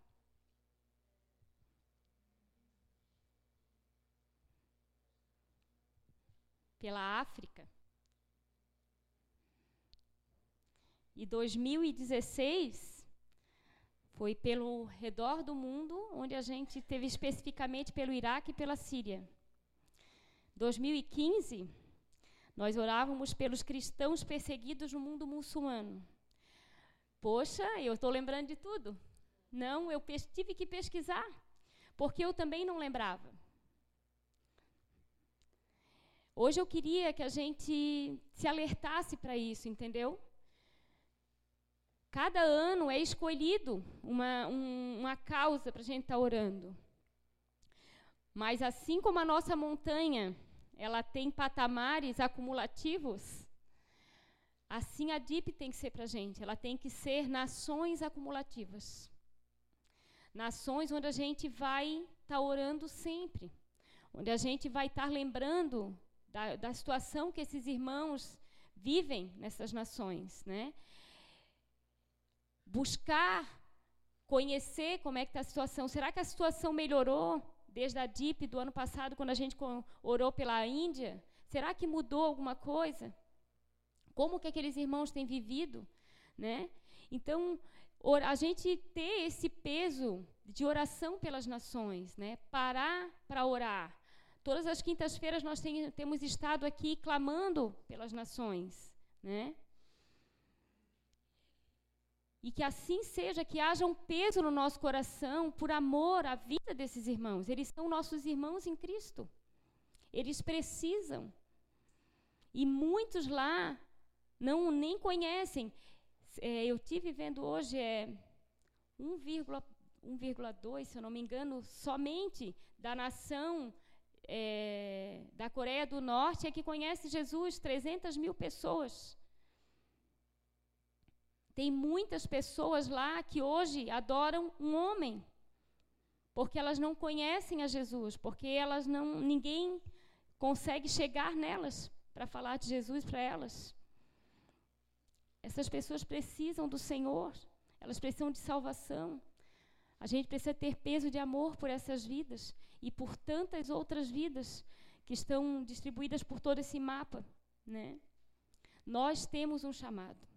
Pela 6.80 7.20
África. 7.20 7.70
E 11.16 11.26
2016 11.26 12.99
foi 14.20 14.36
pelo 14.36 14.84
redor 14.84 15.42
do 15.42 15.56
mundo, 15.56 15.96
onde 16.12 16.36
a 16.36 16.42
gente 16.42 16.82
teve 16.82 17.06
especificamente 17.06 17.94
pelo 17.94 18.12
Iraque 18.12 18.52
e 18.52 18.54
pela 18.62 18.76
Síria. 18.76 19.20
2015 20.58 21.70
nós 22.54 22.76
orávamos 22.76 23.34
pelos 23.34 23.64
cristãos 23.64 24.22
perseguidos 24.22 24.92
no 24.92 25.00
mundo 25.00 25.26
muçulmano. 25.26 26.06
Poxa, 27.22 27.64
eu 27.80 27.94
estou 27.94 28.10
lembrando 28.10 28.48
de 28.48 28.58
tudo. 28.58 28.90
Não, 29.50 29.90
eu 29.90 30.02
tive 30.34 30.54
que 30.54 30.66
pesquisar, 30.66 31.28
porque 31.96 32.26
eu 32.26 32.34
também 32.34 32.66
não 32.66 32.78
lembrava. 32.78 33.32
Hoje 36.36 36.60
eu 36.60 36.68
queria 36.68 37.14
que 37.14 37.24
a 37.24 37.30
gente 37.30 38.20
se 38.34 38.48
alertasse 38.50 39.16
para 39.16 39.38
isso, 39.38 39.70
entendeu? 39.70 40.20
Cada 42.12 42.42
ano 42.42 42.90
é 42.90 42.98
escolhido 42.98 43.84
uma, 44.02 44.48
um, 44.48 45.00
uma 45.00 45.16
causa 45.16 45.72
para 45.72 45.82
a 45.82 45.86
gente 45.86 46.04
estar 46.04 46.16
tá 46.16 46.20
orando. 46.20 46.76
Mas 48.34 48.62
assim 48.62 49.00
como 49.02 49.20
a 49.20 49.26
nossa 49.26 49.56
montanha 49.56 50.36
ela 50.76 51.04
tem 51.04 51.30
patamares 51.30 52.20
acumulativos, 52.20 53.46
assim 54.70 55.12
a 55.12 55.18
DIP 55.18 55.52
tem 55.52 55.70
que 55.70 55.76
ser 55.76 55.92
para 55.92 56.06
a 56.06 56.08
gente. 56.08 56.42
Ela 56.42 56.56
tem 56.56 56.78
que 56.78 56.90
ser 56.90 57.28
nações 57.28 58.02
acumulativas. 58.02 59.12
Nações 60.34 60.92
onde 60.92 61.06
a 61.06 61.12
gente 61.12 61.50
vai 61.50 61.86
estar 62.22 62.36
tá 62.36 62.42
orando 62.42 62.88
sempre. 62.88 63.52
Onde 64.14 64.32
a 64.32 64.38
gente 64.38 64.70
vai 64.70 64.88
estar 64.88 65.04
tá 65.04 65.10
lembrando 65.10 65.96
da, 66.30 66.56
da 66.56 66.74
situação 66.74 67.32
que 67.32 67.42
esses 67.42 67.68
irmãos 67.68 68.40
vivem 68.76 69.34
nessas 69.36 69.74
nações. 69.74 70.46
Né? 70.46 70.74
Buscar 72.78 73.42
conhecer 74.28 75.00
como 75.00 75.18
é 75.18 75.26
que 75.26 75.32
está 75.32 75.42
a 75.42 75.52
situação. 75.52 75.88
Será 75.88 76.12
que 76.12 76.20
a 76.20 76.30
situação 76.32 76.72
melhorou? 76.72 77.42
desde 77.70 78.00
a 78.00 78.06
DIP 78.06 78.48
do 78.48 78.60
ano 78.60 78.72
passado, 78.72 79.16
quando 79.16 79.30
a 79.30 79.40
gente 79.42 79.56
orou 80.02 80.32
pela 80.32 80.66
Índia? 80.66 81.24
Será 81.46 81.74
que 81.74 81.88
mudou 81.88 82.24
alguma 82.24 82.56
coisa? 82.56 83.14
Como 84.14 84.40
que 84.40 84.48
aqueles 84.48 84.76
irmãos 84.76 85.12
têm 85.12 85.26
vivido? 85.26 85.88
Né? 86.38 86.70
Então, 87.12 87.60
a 88.26 88.36
gente 88.36 88.78
ter 88.94 89.26
esse 89.26 89.50
peso 89.50 90.28
de 90.46 90.66
oração 90.66 91.20
pelas 91.20 91.46
nações, 91.46 92.18
né? 92.18 92.38
parar 92.52 93.10
para 93.28 93.46
orar. 93.46 93.96
Todas 94.44 94.66
as 94.66 94.82
quintas-feiras 94.82 95.44
nós 95.44 95.60
tem, 95.60 95.92
temos 95.92 96.24
estado 96.24 96.66
aqui 96.66 96.96
clamando 96.96 97.76
pelas 97.88 98.12
nações. 98.12 98.94
Né? 99.22 99.56
E 102.42 102.52
que 102.52 102.64
assim 102.64 103.04
seja, 103.04 103.44
que 103.44 103.60
haja 103.60 103.86
um 103.86 103.94
peso 103.94 104.42
no 104.42 104.52
nosso 104.52 104.80
coração 104.80 105.52
por 105.52 105.72
amor 105.72 106.26
à 106.26 106.36
vida 106.36 106.74
desses 106.74 107.06
irmãos. 107.08 107.50
Eles 107.50 107.68
são 107.68 107.90
nossos 107.90 108.26
irmãos 108.26 108.66
em 108.66 108.76
Cristo. 108.76 109.30
Eles 110.12 110.42
precisam. 110.42 111.34
E 112.54 112.66
muitos 112.66 113.28
lá 113.28 113.78
não 114.40 114.72
nem 114.72 114.98
conhecem. 114.98 115.72
É, 116.42 116.66
eu 116.66 116.80
tive 116.80 117.12
vendo 117.12 117.44
hoje 117.44 117.78
é 117.78 118.08
1,2, 119.00 120.86
se 120.86 120.98
eu 120.98 121.02
não 121.02 121.10
me 121.10 121.20
engano, 121.20 121.62
somente 121.62 122.56
da 122.78 122.96
nação 122.96 123.74
é, 124.28 125.24
da 125.34 125.50
Coreia 125.50 125.86
do 125.86 126.00
Norte 126.00 126.48
é 126.48 126.52
que 126.52 126.64
conhece 126.64 127.10
Jesus, 127.10 127.60
300 127.60 128.16
mil 128.16 128.34
pessoas. 128.34 129.18
Tem 131.60 131.70
muitas 131.70 132.26
pessoas 132.26 132.88
lá 132.88 133.22
que 133.22 133.42
hoje 133.42 133.90
adoram 133.90 134.50
um 134.58 134.74
homem, 134.74 135.22
porque 136.34 136.58
elas 136.58 136.80
não 136.80 136.96
conhecem 136.96 137.64
a 137.64 137.68
Jesus, 137.68 138.16
porque 138.16 138.48
elas 138.48 138.88
não 138.88 139.20
ninguém 139.20 139.82
consegue 140.38 140.88
chegar 140.88 141.36
nelas 141.36 141.92
para 142.14 142.26
falar 142.26 142.56
de 142.56 142.66
Jesus 142.70 143.04
para 143.04 143.20
elas. 143.20 143.76
Essas 145.44 145.68
pessoas 145.68 146.02
precisam 146.02 146.66
do 146.66 146.78
Senhor, 146.78 147.34
elas 147.82 148.00
precisam 148.00 148.32
de 148.32 148.38
salvação. 148.38 149.22
A 150.00 150.08
gente 150.08 150.30
precisa 150.30 150.54
ter 150.54 150.78
peso 150.78 151.12
de 151.12 151.20
amor 151.20 151.58
por 151.58 151.70
essas 151.70 152.06
vidas 152.06 152.56
e 152.82 152.90
por 152.90 153.18
tantas 153.18 153.70
outras 153.70 154.10
vidas 154.10 154.64
que 155.06 155.14
estão 155.14 155.62
distribuídas 155.66 156.24
por 156.24 156.40
todo 156.40 156.60
esse 156.60 156.80
mapa, 156.80 157.22
né? 157.68 158.00
Nós 158.86 159.26
temos 159.26 159.66
um 159.66 159.74
chamado. 159.74 160.29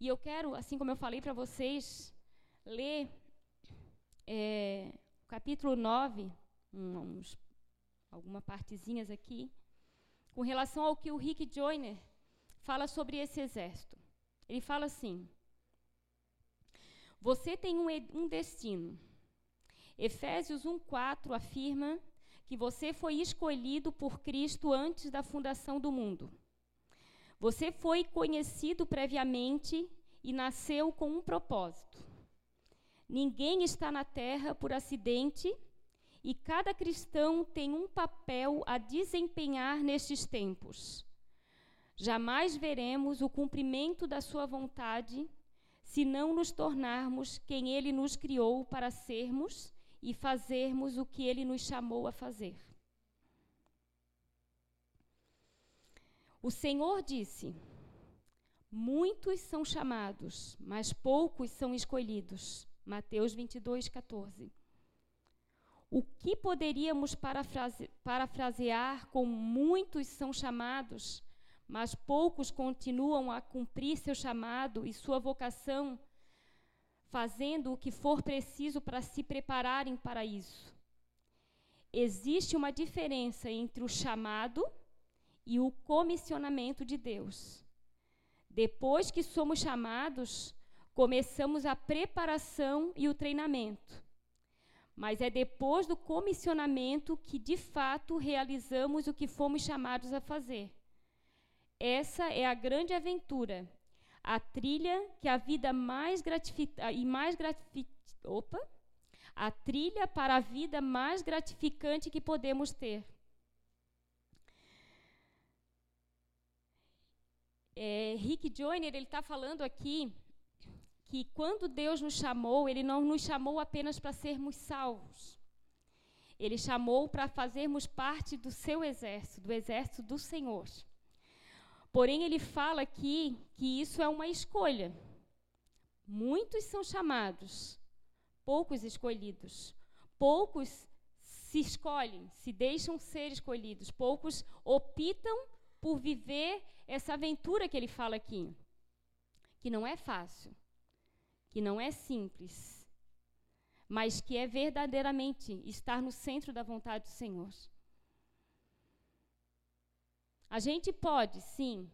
E 0.00 0.06
eu 0.06 0.16
quero, 0.16 0.54
assim 0.54 0.78
como 0.78 0.92
eu 0.92 0.96
falei 0.96 1.20
para 1.20 1.32
vocês, 1.32 2.14
ler 2.64 3.10
é, 4.26 4.92
o 5.24 5.28
capítulo 5.28 5.74
9, 5.74 6.30
uns, 6.72 7.36
algumas 8.10 8.44
partezinhas 8.44 9.10
aqui, 9.10 9.50
com 10.32 10.42
relação 10.42 10.84
ao 10.84 10.96
que 10.96 11.10
o 11.10 11.16
Rick 11.16 11.50
Joyner 11.52 11.98
fala 12.60 12.86
sobre 12.86 13.16
esse 13.16 13.40
exército. 13.40 13.98
Ele 14.48 14.60
fala 14.60 14.86
assim: 14.86 15.28
Você 17.20 17.56
tem 17.56 17.76
um, 17.76 17.88
um 18.12 18.28
destino. 18.28 18.96
Efésios 19.98 20.64
1,4 20.64 21.34
afirma 21.34 21.98
que 22.46 22.56
você 22.56 22.92
foi 22.92 23.14
escolhido 23.14 23.90
por 23.90 24.20
Cristo 24.20 24.72
antes 24.72 25.10
da 25.10 25.24
fundação 25.24 25.80
do 25.80 25.90
mundo. 25.90 26.30
Você 27.40 27.70
foi 27.70 28.02
conhecido 28.02 28.84
previamente 28.84 29.88
e 30.24 30.32
nasceu 30.32 30.92
com 30.92 31.08
um 31.08 31.22
propósito. 31.22 31.96
Ninguém 33.08 33.62
está 33.62 33.92
na 33.92 34.04
terra 34.04 34.54
por 34.54 34.72
acidente 34.72 35.54
e 36.22 36.34
cada 36.34 36.74
cristão 36.74 37.44
tem 37.44 37.72
um 37.72 37.86
papel 37.86 38.62
a 38.66 38.76
desempenhar 38.76 39.78
nestes 39.78 40.26
tempos. 40.26 41.06
Jamais 41.96 42.56
veremos 42.56 43.22
o 43.22 43.28
cumprimento 43.28 44.06
da 44.06 44.20
sua 44.20 44.44
vontade 44.44 45.30
se 45.82 46.04
não 46.04 46.34
nos 46.34 46.50
tornarmos 46.50 47.38
quem 47.38 47.70
Ele 47.74 47.92
nos 47.92 48.16
criou 48.16 48.64
para 48.64 48.90
sermos 48.90 49.72
e 50.02 50.12
fazermos 50.12 50.98
o 50.98 51.06
que 51.06 51.26
Ele 51.26 51.44
nos 51.44 51.62
chamou 51.62 52.06
a 52.06 52.12
fazer. 52.12 52.67
O 56.48 56.50
Senhor 56.50 57.02
disse: 57.02 57.54
Muitos 58.70 59.38
são 59.40 59.62
chamados, 59.66 60.56
mas 60.58 60.94
poucos 60.94 61.50
são 61.50 61.74
escolhidos. 61.74 62.66
Mateus 62.86 63.34
22, 63.34 63.90
14. 63.90 64.50
O 65.90 66.02
que 66.02 66.34
poderíamos 66.34 67.14
parafrase, 67.14 67.90
parafrasear 68.02 69.08
com 69.08 69.26
muitos 69.26 70.06
são 70.06 70.32
chamados, 70.32 71.22
mas 71.66 71.94
poucos 71.94 72.50
continuam 72.50 73.30
a 73.30 73.42
cumprir 73.42 73.98
seu 73.98 74.14
chamado 74.14 74.86
e 74.86 74.94
sua 74.94 75.18
vocação, 75.18 76.00
fazendo 77.10 77.74
o 77.74 77.76
que 77.76 77.90
for 77.90 78.22
preciso 78.22 78.80
para 78.80 79.02
se 79.02 79.22
prepararem 79.22 79.98
para 79.98 80.24
isso? 80.24 80.74
Existe 81.92 82.56
uma 82.56 82.70
diferença 82.70 83.50
entre 83.50 83.84
o 83.84 83.88
chamado 83.88 84.64
e 85.48 85.58
o 85.58 85.70
comissionamento 85.70 86.84
de 86.84 86.98
Deus. 86.98 87.64
Depois 88.50 89.10
que 89.10 89.22
somos 89.22 89.58
chamados, 89.58 90.54
começamos 90.92 91.64
a 91.64 91.74
preparação 91.74 92.92
e 92.94 93.08
o 93.08 93.14
treinamento. 93.14 94.04
Mas 94.94 95.22
é 95.22 95.30
depois 95.30 95.86
do 95.86 95.96
comissionamento 95.96 97.16
que, 97.16 97.38
de 97.38 97.56
fato, 97.56 98.18
realizamos 98.18 99.06
o 99.06 99.14
que 99.14 99.26
fomos 99.26 99.62
chamados 99.62 100.12
a 100.12 100.20
fazer. 100.20 100.70
Essa 101.80 102.30
é 102.30 102.44
a 102.44 102.52
grande 102.52 102.92
aventura, 102.92 103.66
a 104.22 104.38
trilha 104.38 105.08
que 105.18 105.28
a 105.28 105.38
vida 105.38 105.72
mais 105.72 106.20
gratificante 106.20 106.94
e 106.94 107.06
mais 107.06 107.38
opa, 108.24 108.60
a 109.34 109.50
trilha 109.50 110.06
para 110.06 110.36
a 110.36 110.40
vida 110.40 110.82
mais 110.82 111.22
gratificante 111.22 112.10
que 112.10 112.20
podemos 112.20 112.70
ter. 112.70 113.02
É, 117.80 118.16
Rick 118.18 118.52
Joyner 118.52 118.92
ele 118.92 119.04
está 119.04 119.22
falando 119.22 119.62
aqui 119.62 120.12
que 121.04 121.24
quando 121.26 121.68
Deus 121.68 122.00
nos 122.00 122.14
chamou, 122.14 122.68
Ele 122.68 122.82
não 122.82 123.04
nos 123.04 123.22
chamou 123.22 123.60
apenas 123.60 124.00
para 124.00 124.12
sermos 124.12 124.56
salvos. 124.56 125.38
Ele 126.40 126.58
chamou 126.58 127.08
para 127.08 127.28
fazermos 127.28 127.86
parte 127.86 128.36
do 128.36 128.50
seu 128.50 128.82
exército, 128.82 129.42
do 129.42 129.52
exército 129.52 130.02
do 130.02 130.18
Senhor. 130.18 130.66
Porém, 131.92 132.24
ele 132.24 132.40
fala 132.40 132.82
aqui 132.82 133.38
que 133.54 133.80
isso 133.80 134.02
é 134.02 134.08
uma 134.08 134.26
escolha. 134.26 134.92
Muitos 136.04 136.64
são 136.64 136.82
chamados, 136.82 137.78
poucos 138.44 138.82
escolhidos. 138.82 139.72
Poucos 140.18 140.88
se 141.20 141.60
escolhem, 141.60 142.28
se 142.34 142.52
deixam 142.52 142.98
ser 142.98 143.28
escolhidos. 143.30 143.92
Poucos 143.92 144.44
optam 144.64 145.57
por 145.80 145.98
viver 145.98 146.62
essa 146.86 147.14
aventura 147.14 147.68
que 147.68 147.76
ele 147.76 147.88
fala 147.88 148.16
aqui, 148.16 148.54
que 149.60 149.70
não 149.70 149.86
é 149.86 149.96
fácil, 149.96 150.54
que 151.50 151.60
não 151.60 151.80
é 151.80 151.90
simples, 151.90 152.86
mas 153.88 154.20
que 154.20 154.36
é 154.36 154.46
verdadeiramente 154.46 155.62
estar 155.64 156.02
no 156.02 156.12
centro 156.12 156.52
da 156.52 156.62
vontade 156.62 157.04
do 157.04 157.10
Senhor. 157.10 157.52
A 160.50 160.58
gente 160.58 160.92
pode, 160.92 161.40
sim, 161.40 161.90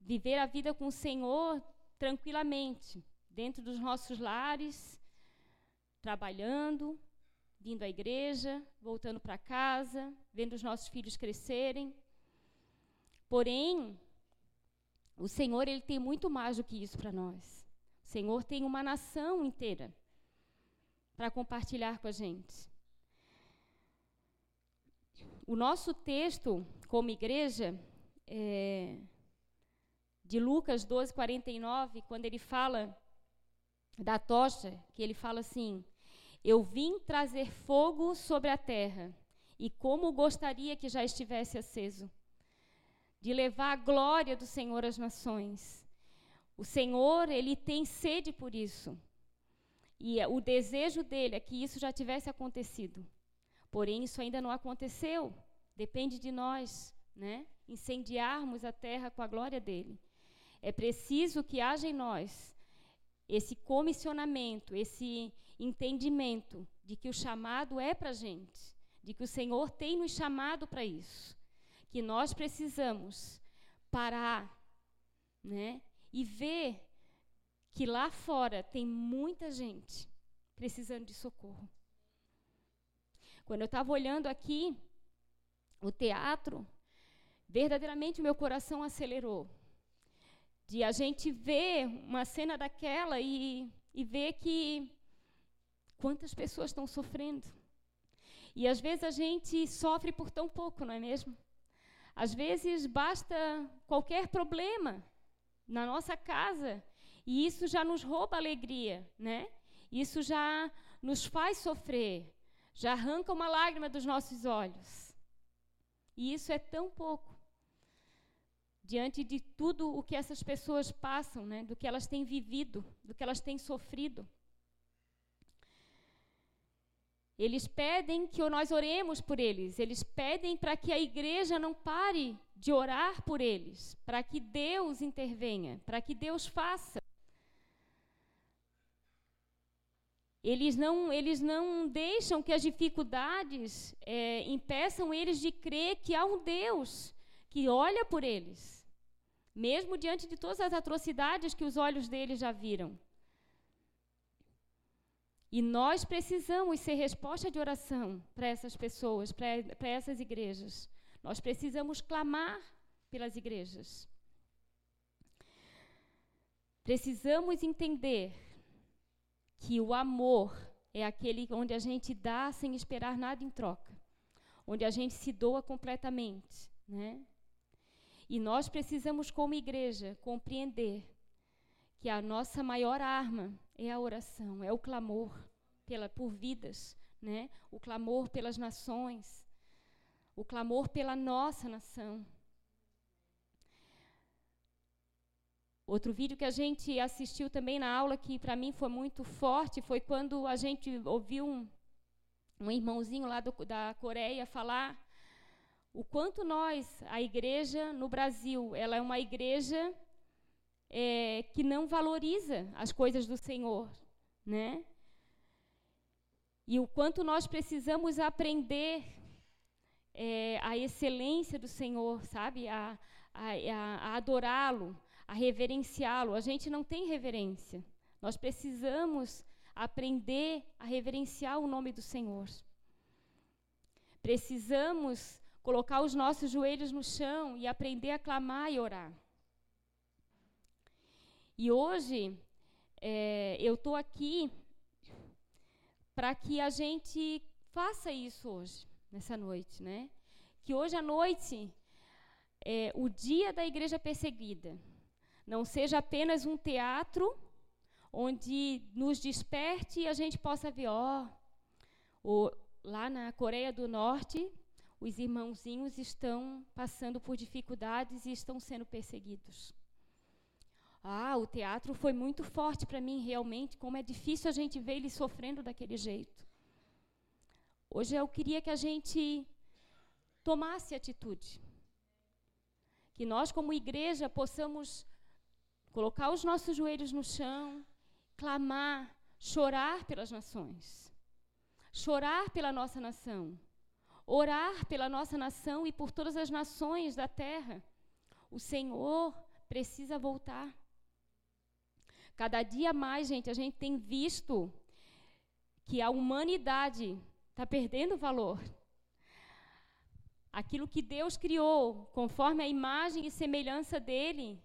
viver 0.00 0.38
a 0.38 0.46
vida 0.46 0.74
com 0.74 0.86
o 0.86 0.92
Senhor 0.92 1.62
tranquilamente, 1.98 3.04
dentro 3.30 3.62
dos 3.62 3.78
nossos 3.78 4.18
lares, 4.18 5.00
trabalhando, 6.00 6.98
vindo 7.60 7.82
à 7.82 7.88
igreja, 7.88 8.64
voltando 8.80 9.20
para 9.20 9.38
casa, 9.38 10.14
vendo 10.32 10.52
os 10.52 10.62
nossos 10.62 10.88
filhos 10.88 11.16
crescerem. 11.16 11.94
Porém, 13.28 13.98
o 15.16 15.26
Senhor 15.28 15.66
ele 15.66 15.80
tem 15.80 15.98
muito 15.98 16.30
mais 16.30 16.58
do 16.58 16.64
que 16.64 16.82
isso 16.82 16.96
para 16.96 17.10
nós. 17.10 17.66
O 18.04 18.08
Senhor 18.08 18.44
tem 18.44 18.64
uma 18.64 18.82
nação 18.82 19.44
inteira 19.44 19.92
para 21.16 21.30
compartilhar 21.30 21.98
com 21.98 22.06
a 22.06 22.12
gente. 22.12 22.70
O 25.46 25.56
nosso 25.56 25.94
texto, 25.94 26.66
como 26.88 27.10
igreja, 27.10 27.78
é, 28.26 28.98
de 30.24 30.38
Lucas 30.38 30.84
12, 30.84 31.14
49, 31.14 32.02
quando 32.02 32.24
ele 32.26 32.38
fala 32.38 32.96
da 33.96 34.18
tocha, 34.18 34.78
que 34.94 35.02
ele 35.02 35.14
fala 35.14 35.40
assim: 35.40 35.84
Eu 36.44 36.62
vim 36.62 36.98
trazer 37.00 37.50
fogo 37.50 38.14
sobre 38.14 38.50
a 38.50 38.58
terra, 38.58 39.16
e 39.58 39.70
como 39.70 40.12
gostaria 40.12 40.76
que 40.76 40.88
já 40.88 41.02
estivesse 41.02 41.56
aceso 41.58 42.10
de 43.26 43.34
levar 43.34 43.72
a 43.72 43.82
glória 43.90 44.36
do 44.36 44.46
Senhor 44.46 44.84
às 44.84 44.96
nações. 44.96 45.84
O 46.56 46.64
Senhor, 46.64 47.28
ele 47.28 47.56
tem 47.56 47.84
sede 47.84 48.32
por 48.32 48.54
isso. 48.54 48.96
E 49.98 50.24
o 50.26 50.40
desejo 50.40 51.02
dele 51.02 51.34
é 51.34 51.40
que 51.40 51.60
isso 51.60 51.76
já 51.80 51.92
tivesse 51.92 52.30
acontecido. 52.30 53.04
Porém, 53.68 54.04
isso 54.04 54.20
ainda 54.20 54.40
não 54.40 54.52
aconteceu. 54.52 55.34
Depende 55.74 56.20
de 56.20 56.30
nós, 56.30 56.94
né? 57.16 57.44
Incendiarmos 57.68 58.64
a 58.64 58.70
terra 58.70 59.10
com 59.10 59.22
a 59.22 59.26
glória 59.26 59.60
dele. 59.60 59.98
É 60.62 60.70
preciso 60.70 61.42
que 61.42 61.60
haja 61.60 61.88
em 61.88 61.92
nós 61.92 62.54
esse 63.28 63.56
comissionamento, 63.56 64.76
esse 64.76 65.32
entendimento 65.58 66.64
de 66.84 66.94
que 66.94 67.08
o 67.08 67.12
chamado 67.12 67.80
é 67.80 67.92
para 67.92 68.10
a 68.10 68.20
gente, 68.26 68.72
de 69.02 69.12
que 69.12 69.24
o 69.24 69.32
Senhor 69.38 69.68
tem 69.68 69.98
nos 69.98 70.12
chamado 70.14 70.64
para 70.64 70.84
isso 70.84 71.35
que 71.96 72.02
nós 72.02 72.34
precisamos 72.34 73.40
parar, 73.90 74.54
né? 75.42 75.80
E 76.12 76.24
ver 76.24 76.86
que 77.72 77.86
lá 77.86 78.10
fora 78.10 78.62
tem 78.62 78.84
muita 78.84 79.50
gente 79.50 80.06
precisando 80.54 81.06
de 81.06 81.14
socorro. 81.14 81.66
Quando 83.46 83.62
eu 83.62 83.64
estava 83.64 83.90
olhando 83.90 84.26
aqui 84.26 84.76
o 85.80 85.90
teatro, 85.90 86.66
verdadeiramente 87.48 88.20
o 88.20 88.22
meu 88.22 88.34
coração 88.34 88.82
acelerou. 88.82 89.48
De 90.66 90.84
a 90.84 90.92
gente 90.92 91.30
ver 91.30 91.86
uma 91.86 92.26
cena 92.26 92.58
daquela 92.58 93.18
e, 93.18 93.72
e 93.94 94.04
ver 94.04 94.34
que 94.34 94.94
quantas 95.96 96.34
pessoas 96.34 96.72
estão 96.72 96.86
sofrendo. 96.86 97.50
E 98.54 98.68
às 98.68 98.80
vezes 98.80 99.02
a 99.02 99.10
gente 99.10 99.66
sofre 99.66 100.12
por 100.12 100.30
tão 100.30 100.46
pouco, 100.46 100.84
não 100.84 100.92
é 100.92 101.00
mesmo? 101.00 101.34
Às 102.16 102.32
vezes 102.34 102.86
basta 102.86 103.36
qualquer 103.86 104.28
problema 104.28 105.04
na 105.68 105.84
nossa 105.84 106.16
casa 106.16 106.82
e 107.26 107.44
isso 107.46 107.66
já 107.66 107.84
nos 107.84 108.02
rouba 108.02 108.38
alegria, 108.38 109.06
né? 109.18 109.46
Isso 109.92 110.22
já 110.22 110.70
nos 111.02 111.26
faz 111.26 111.58
sofrer, 111.58 112.34
já 112.72 112.92
arranca 112.92 113.34
uma 113.34 113.48
lágrima 113.48 113.90
dos 113.90 114.06
nossos 114.06 114.46
olhos. 114.46 115.14
E 116.16 116.32
isso 116.32 116.50
é 116.50 116.58
tão 116.58 116.90
pouco 116.90 117.38
diante 118.82 119.22
de 119.22 119.38
tudo 119.38 119.94
o 119.94 120.02
que 120.02 120.16
essas 120.16 120.42
pessoas 120.42 120.90
passam, 120.90 121.44
né? 121.44 121.64
Do 121.64 121.76
que 121.76 121.86
elas 121.86 122.06
têm 122.06 122.24
vivido, 122.24 122.82
do 123.04 123.14
que 123.14 123.22
elas 123.22 123.40
têm 123.40 123.58
sofrido. 123.58 124.26
Eles 127.38 127.66
pedem 127.66 128.26
que 128.26 128.48
nós 128.48 128.70
oremos 128.70 129.20
por 129.20 129.38
eles, 129.38 129.78
eles 129.78 130.02
pedem 130.02 130.56
para 130.56 130.76
que 130.76 130.90
a 130.90 130.98
igreja 130.98 131.58
não 131.58 131.74
pare 131.74 132.38
de 132.56 132.72
orar 132.72 133.22
por 133.22 133.42
eles, 133.42 133.94
para 134.06 134.22
que 134.22 134.40
Deus 134.40 135.02
intervenha, 135.02 135.80
para 135.84 136.00
que 136.00 136.14
Deus 136.14 136.46
faça. 136.46 136.98
Eles 140.42 140.76
não, 140.76 141.12
eles 141.12 141.40
não 141.40 141.88
deixam 141.88 142.42
que 142.42 142.52
as 142.52 142.62
dificuldades 142.62 143.94
é, 144.06 144.42
impeçam 144.48 145.12
eles 145.12 145.40
de 145.40 145.52
crer 145.52 145.96
que 145.96 146.14
há 146.14 146.24
um 146.24 146.42
Deus 146.42 147.14
que 147.50 147.68
olha 147.68 148.04
por 148.04 148.22
eles, 148.24 148.86
mesmo 149.54 149.98
diante 149.98 150.26
de 150.26 150.36
todas 150.36 150.60
as 150.60 150.72
atrocidades 150.72 151.52
que 151.52 151.64
os 151.64 151.76
olhos 151.76 152.08
deles 152.08 152.38
já 152.38 152.52
viram. 152.52 152.98
E 155.50 155.62
nós 155.62 156.04
precisamos 156.04 156.80
ser 156.80 156.94
resposta 156.94 157.50
de 157.50 157.58
oração 157.58 158.22
para 158.34 158.46
essas 158.46 158.76
pessoas, 158.76 159.32
para 159.32 159.88
essas 159.88 160.20
igrejas. 160.20 160.90
Nós 161.22 161.40
precisamos 161.40 162.00
clamar 162.00 162.60
pelas 163.10 163.36
igrejas. 163.36 164.08
Precisamos 166.82 167.62
entender 167.62 168.32
que 169.58 169.80
o 169.80 169.94
amor 169.94 170.54
é 170.92 171.04
aquele 171.04 171.48
onde 171.50 171.72
a 171.74 171.78
gente 171.78 172.12
dá 172.14 172.52
sem 172.52 172.74
esperar 172.74 173.16
nada 173.16 173.42
em 173.42 173.50
troca, 173.50 173.92
onde 174.66 174.84
a 174.84 174.90
gente 174.90 175.14
se 175.14 175.32
doa 175.32 175.62
completamente, 175.62 176.70
né? 176.86 177.20
E 178.28 178.40
nós 178.40 178.68
precisamos, 178.68 179.30
como 179.30 179.54
igreja, 179.54 180.16
compreender 180.20 181.04
que 181.98 182.08
a 182.08 182.20
nossa 182.20 182.62
maior 182.62 183.00
arma 183.00 183.58
é 183.78 183.90
a 183.90 183.98
oração, 183.98 184.62
é 184.64 184.72
o 184.72 184.78
clamor 184.78 185.32
pela, 185.84 186.08
por 186.08 186.30
vidas, 186.30 186.96
né? 187.20 187.50
o 187.70 187.78
clamor 187.78 188.28
pelas 188.28 188.56
nações, 188.56 189.46
o 190.34 190.44
clamor 190.44 190.88
pela 190.88 191.14
nossa 191.14 191.68
nação. 191.68 192.24
Outro 195.86 196.12
vídeo 196.12 196.36
que 196.36 196.44
a 196.44 196.50
gente 196.50 196.98
assistiu 196.98 197.48
também 197.48 197.78
na 197.78 197.94
aula, 197.96 198.16
que 198.16 198.38
para 198.38 198.56
mim 198.56 198.72
foi 198.72 198.88
muito 198.88 199.22
forte, 199.22 199.80
foi 199.80 200.00
quando 200.00 200.46
a 200.46 200.56
gente 200.56 201.00
ouviu 201.04 201.46
um, 201.46 201.68
um 202.58 202.70
irmãozinho 202.70 203.28
lá 203.28 203.38
do, 203.38 203.52
da 203.64 203.94
Coreia 204.00 204.44
falar 204.46 205.00
o 205.92 206.04
quanto 206.04 206.44
nós, 206.44 207.02
a 207.08 207.22
igreja 207.22 207.92
no 207.92 208.08
Brasil, 208.08 208.74
ela 208.74 208.96
é 208.96 209.00
uma 209.00 209.18
igreja 209.18 209.94
é, 210.90 211.44
que 211.52 211.62
não 211.62 211.86
valoriza 211.86 212.68
as 212.74 212.92
coisas 212.92 213.26
do 213.26 213.36
Senhor, 213.36 213.88
né? 214.44 214.84
E 216.66 216.80
o 216.80 216.86
quanto 216.86 217.22
nós 217.22 217.46
precisamos 217.46 218.18
aprender 218.18 219.04
é, 220.12 220.58
a 220.62 220.76
excelência 220.76 221.58
do 221.58 221.68
Senhor, 221.68 222.24
sabe? 222.24 222.66
A, 222.68 222.98
a, 223.32 223.50
a 224.00 224.16
adorá-lo, 224.16 224.98
a 225.28 225.34
reverenciá-lo. 225.34 226.34
A 226.34 226.40
gente 226.40 226.68
não 226.68 226.82
tem 226.82 227.06
reverência. 227.06 227.84
Nós 228.20 228.36
precisamos 228.36 229.44
aprender 229.74 230.64
a 230.78 230.84
reverenciar 230.84 231.58
o 231.58 231.66
nome 231.66 231.92
do 231.92 232.02
Senhor. 232.02 232.48
Precisamos 234.22 235.40
colocar 235.62 236.00
os 236.00 236.14
nossos 236.14 236.50
joelhos 236.50 236.90
no 236.90 237.04
chão 237.04 237.56
e 237.56 237.66
aprender 237.66 238.10
a 238.10 238.18
clamar 238.18 238.72
e 238.72 238.80
orar. 238.80 239.12
E 241.58 241.72
hoje, 241.72 242.38
é, 243.00 243.56
eu 243.58 243.74
estou 243.74 243.96
aqui 243.96 244.52
para 246.14 246.34
que 246.34 246.60
a 246.60 246.68
gente 246.68 247.42
faça 247.72 248.12
isso 248.12 248.50
hoje, 248.50 248.86
nessa 249.10 249.38
noite, 249.38 249.82
né? 249.82 250.10
Que 250.62 250.74
hoje 250.74 250.94
à 250.96 251.00
noite, 251.00 251.72
é, 252.62 252.92
o 252.94 253.08
dia 253.08 253.54
da 253.54 253.64
igreja 253.64 253.98
perseguida, 253.98 254.78
não 255.46 255.64
seja 255.64 255.96
apenas 255.98 256.44
um 256.44 256.58
teatro 256.58 257.38
onde 258.12 258.82
nos 258.94 259.18
desperte 259.18 260.00
e 260.00 260.08
a 260.08 260.12
gente 260.12 260.38
possa 260.38 260.70
ver, 260.70 260.88
ó, 260.88 261.26
oh, 262.22 262.50
lá 262.84 263.08
na 263.08 263.32
Coreia 263.32 263.72
do 263.72 263.86
Norte, 263.86 264.50
os 265.00 265.18
irmãozinhos 265.18 265.96
estão 265.96 266.66
passando 266.74 267.20
por 267.20 267.36
dificuldades 267.36 268.26
e 268.26 268.32
estão 268.32 268.58
sendo 268.58 268.84
perseguidos. 268.84 269.75
Ah, 271.08 271.36
o 271.36 271.46
teatro 271.46 271.94
foi 271.94 272.12
muito 272.12 272.42
forte 272.42 272.84
para 272.84 273.00
mim, 273.00 273.18
realmente, 273.20 273.78
como 273.82 273.96
é 273.96 274.02
difícil 274.02 274.48
a 274.48 274.52
gente 274.52 274.80
ver 274.80 274.96
ele 274.96 275.08
sofrendo 275.08 275.62
daquele 275.62 275.96
jeito. 275.96 276.44
Hoje 277.88 278.16
eu 278.16 278.26
queria 278.26 278.60
que 278.60 278.70
a 278.70 278.74
gente 278.74 279.46
tomasse 280.42 280.96
atitude. 280.96 281.60
Que 283.14 283.24
nós, 283.24 283.52
como 283.52 283.72
igreja, 283.72 284.28
possamos 284.28 285.06
colocar 285.92 286.30
os 286.32 286.42
nossos 286.42 286.76
joelhos 286.76 287.12
no 287.12 287.22
chão, 287.22 287.86
clamar, 288.36 289.16
chorar 289.38 290.04
pelas 290.06 290.32
nações, 290.32 291.14
chorar 291.92 292.50
pela 292.50 292.72
nossa 292.72 293.00
nação, 293.00 293.56
orar 294.26 294.84
pela 294.86 295.08
nossa 295.08 295.38
nação 295.38 295.86
e 295.86 295.92
por 295.92 296.10
todas 296.10 296.36
as 296.36 296.50
nações 296.50 297.14
da 297.14 297.28
terra. 297.28 297.80
O 298.50 298.58
Senhor 298.58 299.32
precisa 299.68 300.18
voltar. 300.18 300.74
Cada 302.36 302.62
dia 302.62 302.92
mais, 302.92 303.28
gente, 303.28 303.48
a 303.48 303.54
gente 303.54 303.76
tem 303.76 303.96
visto 303.96 304.72
que 305.86 306.02
a 306.02 306.10
humanidade 306.10 307.18
está 307.50 307.66
perdendo 307.66 308.16
valor. 308.16 308.60
Aquilo 310.52 310.88
que 310.88 311.00
Deus 311.00 311.36
criou, 311.36 312.06
conforme 312.12 312.62
a 312.62 312.68
imagem 312.68 313.26
e 313.26 313.30
semelhança 313.30 313.98
dele, 313.98 314.62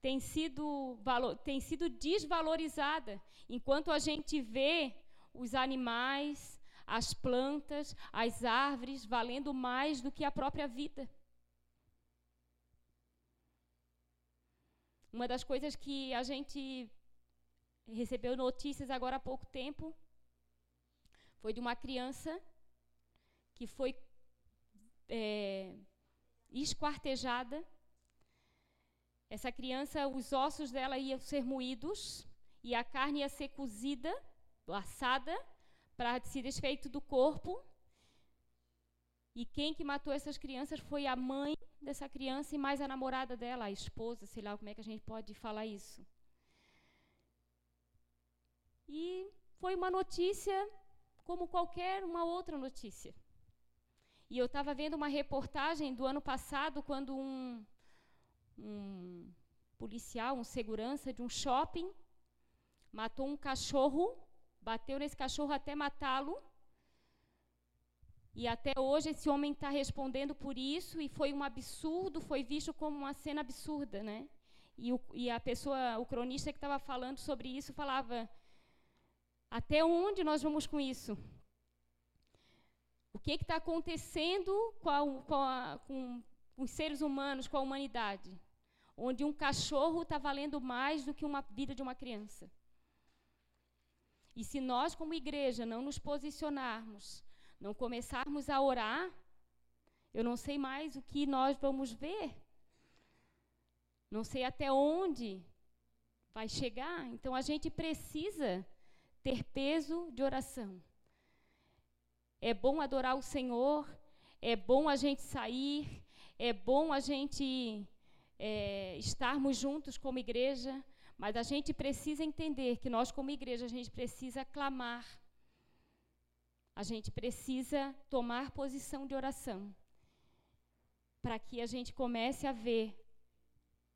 tem 0.00 0.18
sido, 0.18 0.96
valor, 1.02 1.36
tem 1.36 1.60
sido 1.60 1.88
desvalorizada, 1.88 3.20
enquanto 3.48 3.90
a 3.90 3.98
gente 3.98 4.40
vê 4.40 4.94
os 5.34 5.54
animais, 5.54 6.60
as 6.86 7.12
plantas, 7.12 7.94
as 8.12 8.44
árvores 8.44 9.04
valendo 9.04 9.52
mais 9.52 10.00
do 10.00 10.10
que 10.10 10.24
a 10.24 10.30
própria 10.30 10.66
vida. 10.66 11.08
Uma 15.18 15.26
das 15.26 15.42
coisas 15.42 15.74
que 15.74 16.14
a 16.14 16.22
gente 16.22 16.88
recebeu 18.00 18.36
notícias 18.36 18.88
agora 18.88 19.16
há 19.16 19.18
pouco 19.18 19.44
tempo 19.46 19.92
foi 21.40 21.52
de 21.52 21.58
uma 21.58 21.74
criança 21.74 22.40
que 23.56 23.66
foi 23.66 23.96
é, 25.08 25.74
esquartejada. 26.50 27.58
Essa 29.28 29.50
criança, 29.50 30.06
os 30.06 30.32
ossos 30.32 30.70
dela 30.70 30.96
iam 30.96 31.18
ser 31.18 31.42
moídos 31.42 32.24
e 32.62 32.72
a 32.76 32.84
carne 32.84 33.18
ia 33.18 33.28
ser 33.28 33.48
cozida, 33.48 34.14
assada, 34.68 35.36
para 35.96 36.20
se 36.20 36.40
desfeito 36.40 36.88
do 36.88 37.00
corpo. 37.00 37.60
E 39.34 39.44
quem 39.44 39.72
que 39.72 39.84
matou 39.84 40.12
essas 40.12 40.36
crianças 40.36 40.80
foi 40.80 41.06
a 41.06 41.14
mãe 41.14 41.54
dessa 41.80 42.08
criança 42.08 42.54
e 42.54 42.58
mais 42.58 42.80
a 42.80 42.88
namorada 42.88 43.36
dela, 43.36 43.66
a 43.66 43.70
esposa, 43.70 44.26
sei 44.26 44.42
lá 44.42 44.56
como 44.56 44.68
é 44.68 44.74
que 44.74 44.80
a 44.80 44.90
gente 44.90 45.02
pode 45.02 45.32
falar 45.34 45.66
isso. 45.66 46.04
E 48.88 49.30
foi 49.60 49.74
uma 49.74 49.90
notícia 49.90 50.58
como 51.24 51.46
qualquer 51.46 52.04
uma 52.04 52.24
outra 52.24 52.56
notícia. 52.56 53.14
E 54.30 54.36
eu 54.38 54.46
estava 54.46 54.74
vendo 54.74 54.94
uma 54.94 55.08
reportagem 55.08 55.94
do 55.94 56.04
ano 56.06 56.20
passado, 56.20 56.82
quando 56.82 57.16
um, 57.16 57.64
um 58.58 59.32
policial, 59.78 60.36
um 60.36 60.44
segurança 60.44 61.12
de 61.12 61.22
um 61.22 61.28
shopping, 61.28 61.90
matou 62.92 63.26
um 63.26 63.36
cachorro, 63.36 64.04
bateu 64.60 64.98
nesse 64.98 65.16
cachorro 65.16 65.52
até 65.52 65.74
matá-lo. 65.74 66.42
E 68.40 68.46
até 68.46 68.72
hoje 68.78 69.10
esse 69.10 69.28
homem 69.28 69.50
está 69.50 69.68
respondendo 69.68 70.32
por 70.32 70.56
isso, 70.56 71.00
e 71.00 71.08
foi 71.08 71.32
um 71.32 71.42
absurdo, 71.42 72.20
foi 72.20 72.44
visto 72.44 72.72
como 72.72 72.96
uma 72.96 73.12
cena 73.12 73.40
absurda, 73.40 74.00
né? 74.00 74.28
E, 74.86 74.92
o, 74.92 75.00
e 75.12 75.28
a 75.28 75.40
pessoa, 75.40 75.98
o 75.98 76.06
cronista 76.06 76.52
que 76.52 76.56
estava 76.56 76.78
falando 76.78 77.18
sobre 77.18 77.48
isso, 77.48 77.72
falava: 77.72 78.30
até 79.50 79.84
onde 79.84 80.22
nós 80.22 80.40
vamos 80.40 80.68
com 80.68 80.78
isso? 80.78 81.18
O 83.12 83.18
que 83.18 83.32
está 83.32 83.56
acontecendo 83.56 84.52
com, 84.82 84.90
a, 84.90 85.00
com, 85.24 85.34
a, 85.34 85.80
com, 85.88 86.22
os 86.56 86.70
seres 86.70 87.00
humanos, 87.00 87.48
com 87.48 87.56
a 87.56 87.64
humanidade? 87.66 88.40
Onde 88.96 89.24
um 89.24 89.32
cachorro 89.32 90.02
está 90.02 90.16
valendo 90.16 90.60
mais 90.60 91.04
do 91.04 91.12
que 91.12 91.24
uma 91.24 91.40
vida 91.40 91.74
de 91.74 91.82
uma 91.82 91.96
criança. 92.02 92.48
E 94.36 94.44
se 94.44 94.60
nós, 94.60 94.94
como 94.94 95.12
igreja, 95.12 95.66
não 95.66 95.82
nos 95.82 95.98
posicionarmos, 95.98 97.26
não 97.60 97.74
começarmos 97.74 98.48
a 98.48 98.60
orar, 98.60 99.10
eu 100.12 100.24
não 100.24 100.36
sei 100.36 100.56
mais 100.58 100.96
o 100.96 101.02
que 101.02 101.26
nós 101.26 101.56
vamos 101.58 101.92
ver. 101.92 102.34
Não 104.10 104.24
sei 104.24 104.44
até 104.44 104.72
onde 104.72 105.42
vai 106.32 106.48
chegar. 106.48 107.06
Então 107.08 107.34
a 107.34 107.40
gente 107.42 107.68
precisa 107.70 108.66
ter 109.22 109.44
peso 109.44 110.10
de 110.12 110.22
oração. 110.22 110.82
É 112.40 112.54
bom 112.54 112.80
adorar 112.80 113.16
o 113.16 113.22
Senhor, 113.22 113.86
é 114.40 114.54
bom 114.54 114.88
a 114.88 114.96
gente 114.96 115.22
sair, 115.22 116.02
é 116.38 116.52
bom 116.52 116.92
a 116.92 117.00
gente 117.00 117.84
é, 118.38 118.96
estarmos 118.96 119.56
juntos 119.56 119.98
como 119.98 120.20
igreja, 120.20 120.82
mas 121.16 121.34
a 121.36 121.42
gente 121.42 121.74
precisa 121.74 122.22
entender 122.22 122.76
que 122.76 122.88
nós, 122.88 123.10
como 123.10 123.30
igreja, 123.30 123.64
a 123.66 123.68
gente 123.68 123.90
precisa 123.90 124.44
clamar, 124.44 125.04
a 126.80 126.84
gente 126.84 127.10
precisa 127.10 127.80
tomar 128.08 128.52
posição 128.52 129.04
de 129.04 129.12
oração, 129.20 129.60
para 131.20 131.36
que 131.36 131.60
a 131.60 131.66
gente 131.66 131.92
comece 131.92 132.46
a 132.46 132.52
ver 132.52 132.86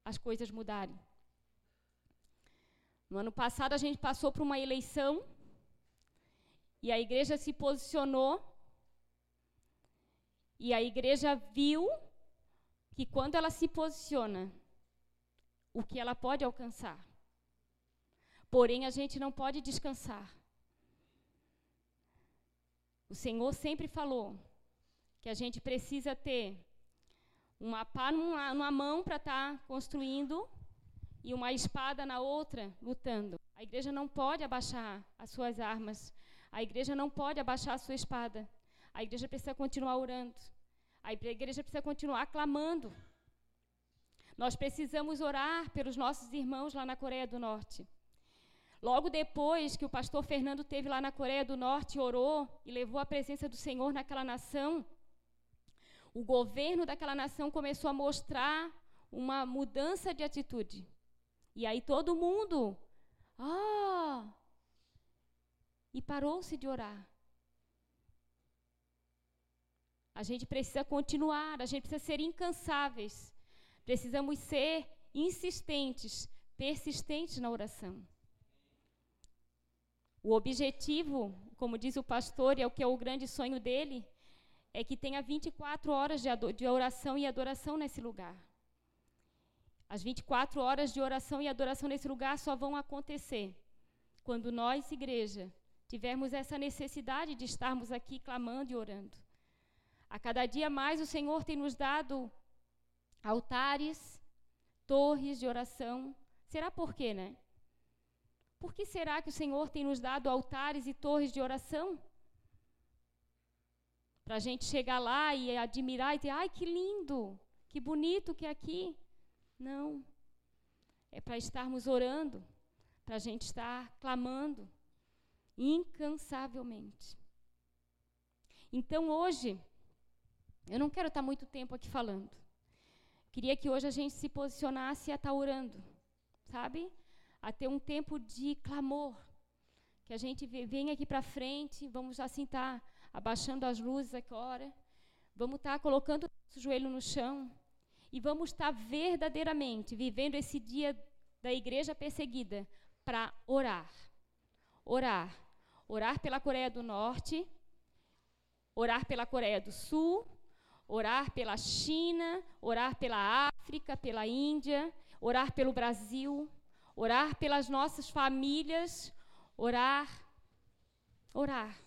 as 0.05 0.19
coisas 0.19 0.51
mudarem. 0.51 0.99
No 3.09 3.19
ano 3.19 3.31
passado, 3.31 3.73
a 3.75 3.81
gente 3.85 3.99
passou 3.99 4.33
por 4.33 4.43
uma 4.43 4.59
eleição 4.59 5.25
e 6.83 6.91
a 6.91 6.99
igreja 6.99 7.37
se 7.37 7.53
posicionou. 7.53 8.35
E 10.59 10.75
a 10.75 10.83
igreja 10.83 11.37
viu 11.59 11.89
que 12.97 13.07
quando 13.07 13.37
ela 13.37 13.51
se 13.51 13.69
posiciona, 13.69 14.53
o 15.73 15.85
que 15.85 16.01
ela 16.01 16.17
pode 16.17 16.43
alcançar. 16.43 16.99
Porém, 18.51 18.87
a 18.87 18.91
gente 18.91 19.21
não 19.21 19.31
pode 19.31 19.61
descansar. 19.61 20.42
O 23.13 23.15
Senhor 23.15 23.53
sempre 23.53 23.87
falou 23.87 24.27
que 25.21 25.29
a 25.29 25.35
gente 25.35 25.61
precisa 25.61 26.17
ter 26.17 26.47
uma 27.61 27.85
pá 27.85 28.11
numa, 28.11 28.55
numa 28.55 28.71
mão 28.71 29.05
para 29.05 29.17
estar 29.17 29.53
tá 29.53 29.65
construindo 29.69 30.49
e 31.23 31.35
uma 31.35 31.53
espada 31.53 32.07
na 32.07 32.21
outra, 32.21 32.75
lutando. 32.81 33.39
A 33.55 33.63
igreja 33.63 33.93
não 33.93 34.09
pode 34.09 34.43
abaixar 34.43 35.05
as 35.19 35.29
suas 35.29 35.61
armas. 35.61 36.11
A 36.51 36.63
igreja 36.63 36.97
não 36.97 37.11
pode 37.11 37.39
abaixar 37.39 37.75
a 37.75 37.83
sua 37.85 37.95
espada. 37.95 38.49
A 38.95 39.03
igreja 39.03 39.29
precisa 39.29 39.55
continuar 39.55 39.99
orando. 39.99 40.35
A 41.05 41.13
igreja 41.13 41.63
precisa 41.63 41.83
continuar 41.83 42.25
clamando. 42.29 42.91
Nós 44.39 44.57
precisamos 44.57 45.21
orar 45.21 45.69
pelos 45.73 45.99
nossos 45.99 46.33
irmãos 46.33 46.73
lá 46.73 46.87
na 46.87 46.97
Coreia 46.97 47.27
do 47.27 47.39
Norte. 47.39 47.87
Logo 48.83 49.09
depois 49.09 49.77
que 49.77 49.85
o 49.85 49.89
pastor 49.89 50.25
Fernando 50.25 50.65
teve 50.65 50.89
lá 50.89 51.01
na 51.01 51.13
Coreia 51.13 51.45
do 51.45 51.57
Norte, 51.57 52.01
orou 52.01 52.49
e 52.67 52.73
levou 52.73 53.01
a 53.01 53.07
presença 53.07 53.49
do 53.49 53.57
Senhor 53.57 53.93
naquela 53.93 54.25
nação, 54.25 54.85
o 56.13 56.25
governo 56.25 56.85
daquela 56.85 57.15
nação 57.15 57.51
começou 57.51 57.89
a 57.89 57.93
mostrar 57.93 58.71
uma 59.11 59.47
mudança 59.47 60.13
de 60.13 60.23
atitude. 60.23 60.87
E 61.55 61.65
aí 61.65 61.81
todo 61.81 62.17
mundo, 62.17 62.77
ah! 63.39 64.35
E 65.95 66.03
parou-se 66.03 66.57
de 66.57 66.67
orar. 66.67 67.09
A 70.15 70.23
gente 70.23 70.45
precisa 70.45 70.85
continuar, 70.85 71.61
a 71.61 71.67
gente 71.67 71.83
precisa 71.83 72.05
ser 72.05 72.21
incansáveis. 72.21 73.33
Precisamos 73.85 74.39
ser 74.39 74.87
insistentes, 75.15 76.29
persistentes 76.57 77.39
na 77.39 77.51
oração. 77.51 77.95
O 80.23 80.33
objetivo, 80.33 81.35
como 81.57 81.77
diz 81.77 81.97
o 81.97 82.05
pastor, 82.05 82.59
e 82.59 82.63
é 82.63 82.67
o 82.67 82.71
que 82.71 82.83
é 82.83 82.87
o 82.87 82.97
grande 82.97 83.27
sonho 83.27 83.59
dele, 83.59 84.07
é 84.73 84.85
que 84.85 84.97
tenha 84.97 85.21
24 85.21 85.93
horas 85.93 86.23
de, 86.23 86.29
de 86.53 86.67
oração 86.67 87.19
e 87.19 87.27
adoração 87.27 87.77
nesse 87.77 88.01
lugar. 88.01 88.37
As 89.89 90.03
24 90.03 90.61
horas 90.61 90.93
de 90.95 91.01
oração 91.01 91.43
e 91.43 91.49
adoração 91.49 91.89
nesse 91.89 92.09
lugar 92.09 92.39
só 92.39 92.57
vão 92.57 92.75
acontecer 92.75 93.55
quando 94.23 94.53
nós, 94.53 94.91
igreja, 94.91 95.53
tivermos 95.87 96.33
essa 96.33 96.57
necessidade 96.57 97.35
de 97.35 97.45
estarmos 97.45 97.93
aqui 97.93 98.19
clamando 98.19 98.73
e 98.73 98.77
orando. 98.77 99.17
A 100.09 100.19
cada 100.19 100.47
dia 100.47 100.71
mais 100.71 101.01
o 101.01 101.07
Senhor 101.07 101.45
tem 101.45 101.57
nos 101.57 101.75
dado 101.75 102.31
altares, 103.23 104.21
torres 104.87 105.39
de 105.39 105.47
oração. 105.47 106.15
Será 106.47 106.71
por 106.71 106.95
quê, 106.95 107.13
né? 107.13 107.37
Por 108.63 108.73
que 108.77 108.85
será 108.87 109.21
que 109.21 109.31
o 109.33 109.39
Senhor 109.41 109.69
tem 109.75 109.85
nos 109.85 109.99
dado 109.99 110.31
altares 110.31 110.87
e 110.87 110.95
torres 110.95 111.33
de 111.33 111.41
oração? 111.41 111.87
Para 114.25 114.37
a 114.37 114.45
gente 114.47 114.65
chegar 114.65 115.01
lá 115.01 115.35
e 115.35 115.57
admirar 115.57 116.15
e 116.15 116.19
dizer, 116.19 116.31
ai, 116.31 116.49
que 116.49 116.65
lindo, 116.65 117.19
que 117.69 117.81
bonito 117.81 118.37
que 118.37 118.47
é 118.47 118.51
aqui. 118.51 118.97
Não. 119.59 120.05
É 121.11 121.21
para 121.21 121.37
estarmos 121.37 121.89
orando, 121.89 122.39
para 123.05 123.17
a 123.17 123.19
gente 123.19 123.43
estar 123.43 123.91
clamando 123.99 124.71
incansavelmente. 125.59 127.19
Então 128.73 129.11
hoje, 129.11 129.61
eu 130.69 130.79
não 130.79 130.89
quero 130.89 131.09
estar 131.09 131.21
muito 131.21 131.45
tempo 131.47 131.75
aqui 131.75 131.89
falando. 131.89 132.31
Queria 133.33 133.57
que 133.57 133.69
hoje 133.69 133.89
a 133.89 133.97
gente 133.99 134.15
se 134.15 134.29
posicionasse 134.29 135.11
a 135.11 135.17
estar 135.17 135.33
orando, 135.33 135.83
sabe? 136.45 136.89
A 137.43 137.53
ter 137.53 137.69
um 137.69 137.79
tempo 137.79 138.19
de 138.19 138.55
clamor. 138.57 139.17
Que 140.07 140.15
a 140.15 140.17
gente 140.17 140.47
venha 140.47 140.93
aqui 140.93 141.05
para 141.05 141.23
frente, 141.23 141.89
vamos 141.89 142.19
assim 142.21 142.45
estar 142.45 142.79
tá 142.79 142.87
abaixando 143.13 143.67
as 143.67 143.79
luzes 143.79 144.15
agora. 144.15 144.73
Vamos 145.35 145.57
estar 145.57 145.73
tá 145.73 145.79
colocando 145.79 146.25
o 146.57 146.61
joelho 146.61 146.89
no 146.89 147.01
chão. 147.01 147.51
E 148.13 148.21
vamos 148.21 148.51
estar 148.51 148.73
tá 148.73 148.79
verdadeiramente 148.79 149.97
vivendo 149.97 150.37
esse 150.37 150.61
dia 150.61 150.97
da 151.43 151.53
igreja 151.53 151.95
perseguida 151.95 152.67
para 153.05 153.35
orar. 153.47 153.93
Orar. 154.85 155.37
Orar 155.89 156.21
pela 156.21 156.41
Coreia 156.41 156.71
do 156.71 156.83
Norte, 156.83 157.47
orar 158.75 159.05
pela 159.05 159.27
Coreia 159.27 159.61
do 159.61 159.71
Sul, 159.71 160.27
orar 160.89 161.31
pela 161.33 161.57
China, 161.57 162.43
orar 162.61 162.97
pela 162.97 163.49
África, 163.49 163.97
pela 163.97 164.27
Índia, 164.27 164.93
orar 165.21 165.53
pelo 165.53 165.73
Brasil, 165.73 166.49
orar 166.95 167.37
pelas 167.37 167.69
nossas 167.69 168.09
famílias, 168.09 169.13
orar, 169.57 170.09
orar. 171.33 171.83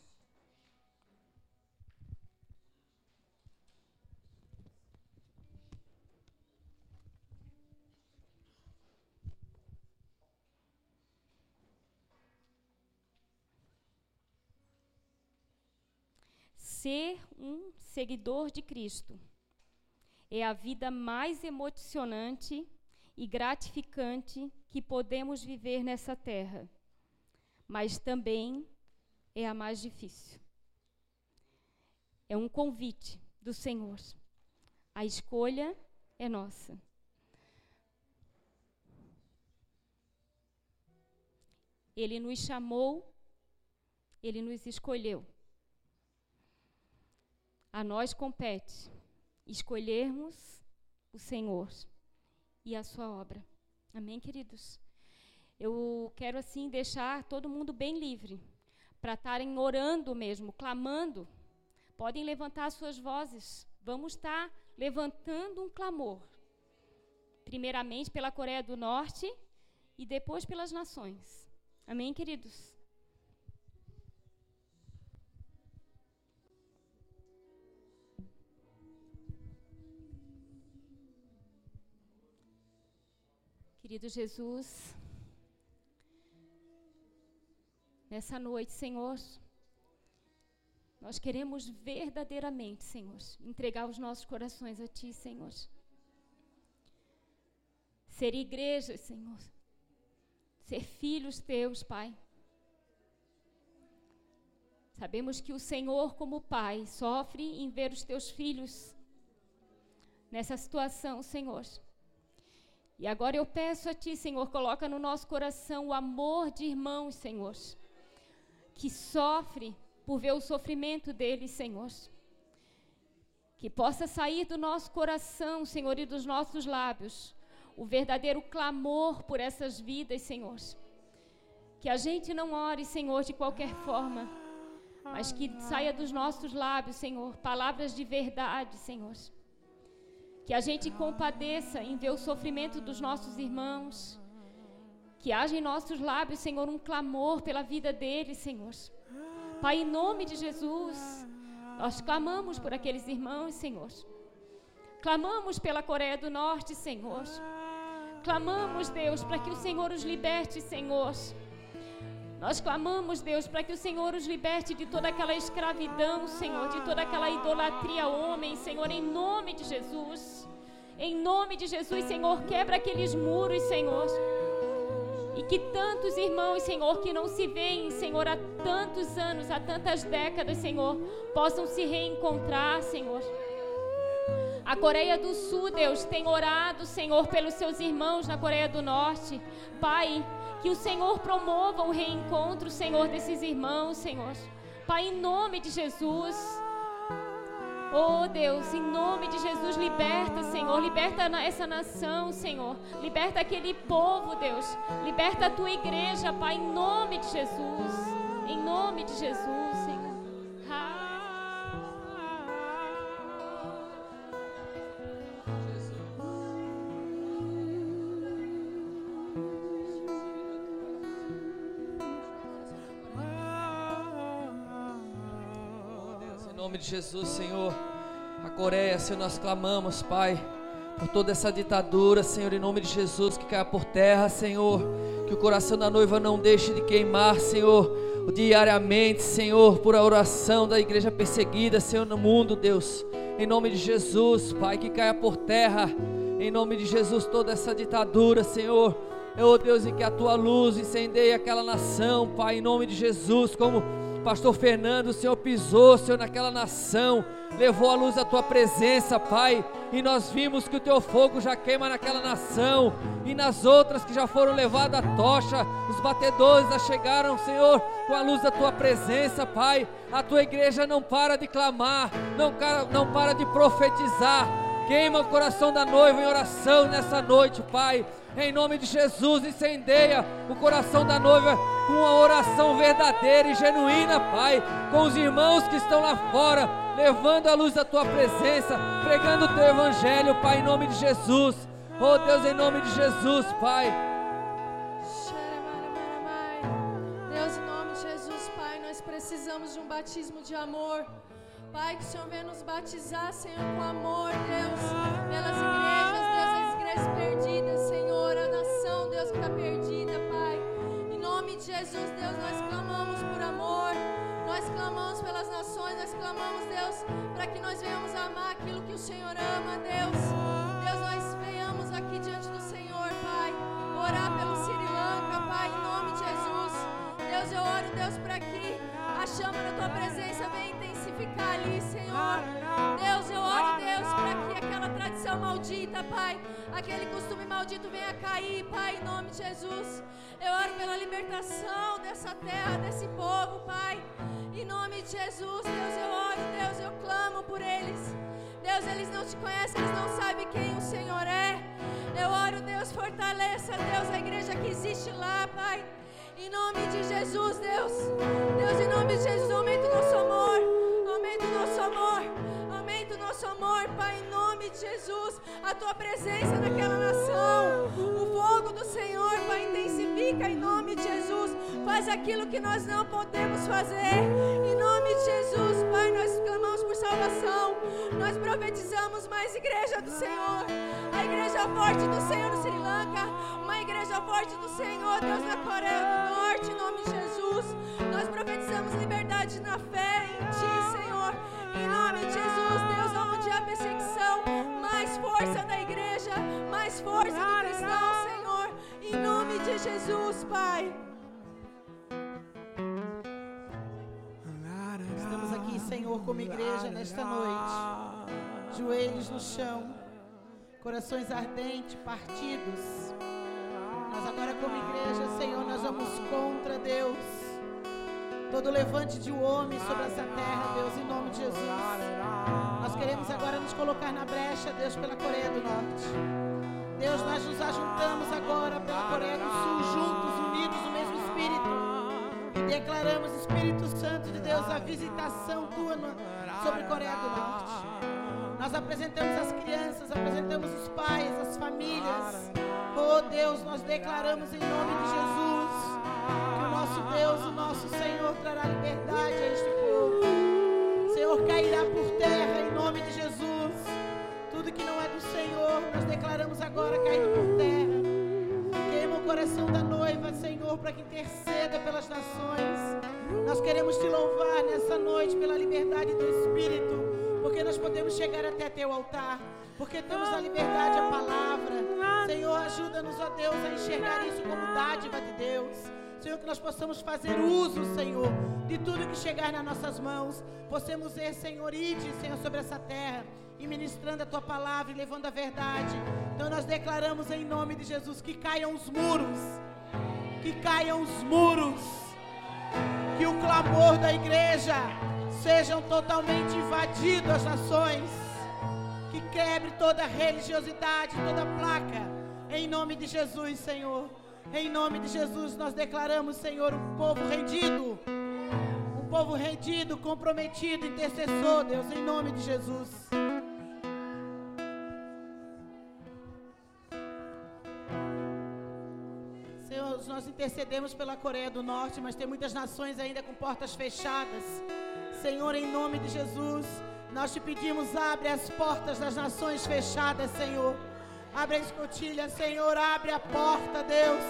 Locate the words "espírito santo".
433.32-434.32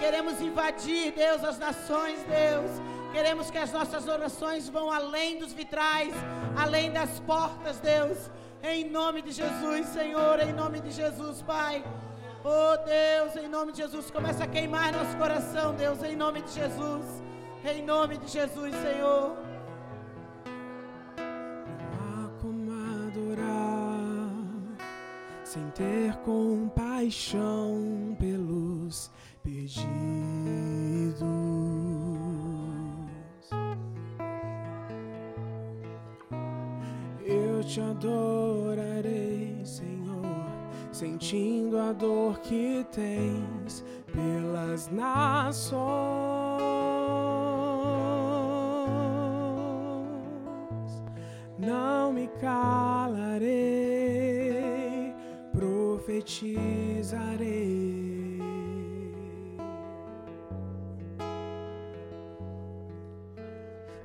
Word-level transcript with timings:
Queremos 0.00 0.40
invadir, 0.40 1.12
Deus, 1.12 1.44
as 1.44 1.58
nações, 1.58 2.18
Deus. 2.24 2.70
Queremos 3.12 3.48
que 3.50 3.58
as 3.58 3.70
nossas 3.70 4.08
orações 4.08 4.68
vão 4.68 4.90
além 4.90 5.38
dos 5.38 5.52
vitrais, 5.52 6.14
além 6.56 6.90
das 6.90 7.20
portas, 7.20 7.78
Deus. 7.78 8.18
Em 8.62 8.90
nome 8.90 9.22
de 9.22 9.30
Jesus, 9.30 9.86
Senhor, 9.88 10.40
em 10.40 10.52
nome 10.52 10.80
de 10.80 10.90
Jesus, 10.90 11.42
Pai. 11.42 11.84
Oh 12.44 12.76
Deus, 12.84 13.36
em 13.36 13.48
nome 13.48 13.72
de 13.72 13.78
Jesus, 13.78 14.10
começa 14.10 14.44
a 14.44 14.46
queimar 14.46 14.92
nosso 14.92 15.16
coração, 15.16 15.74
Deus, 15.74 16.02
em 16.02 16.16
nome 16.16 16.42
de 16.42 16.52
Jesus. 16.52 17.22
Em 17.64 17.84
nome 17.84 18.18
de 18.18 18.28
Jesus, 18.28 18.74
Senhor. 18.74 19.52
sem 25.52 25.68
ter 25.72 26.16
compaixão 26.24 28.16
pelos 28.18 29.10
perdidos. 29.42 29.84
Eu 37.22 37.62
te 37.64 37.80
adorarei, 37.82 39.60
Senhor, 39.62 40.51
sentindo 40.92 41.78
a 41.78 41.92
dor 41.92 42.38
que 42.40 42.86
tens 42.92 43.84
pelas 44.12 44.88
nações. 44.88 45.82
Não 51.58 52.12
me 52.12 52.28
calarei 52.40 53.82
profetizarei. 56.02 57.72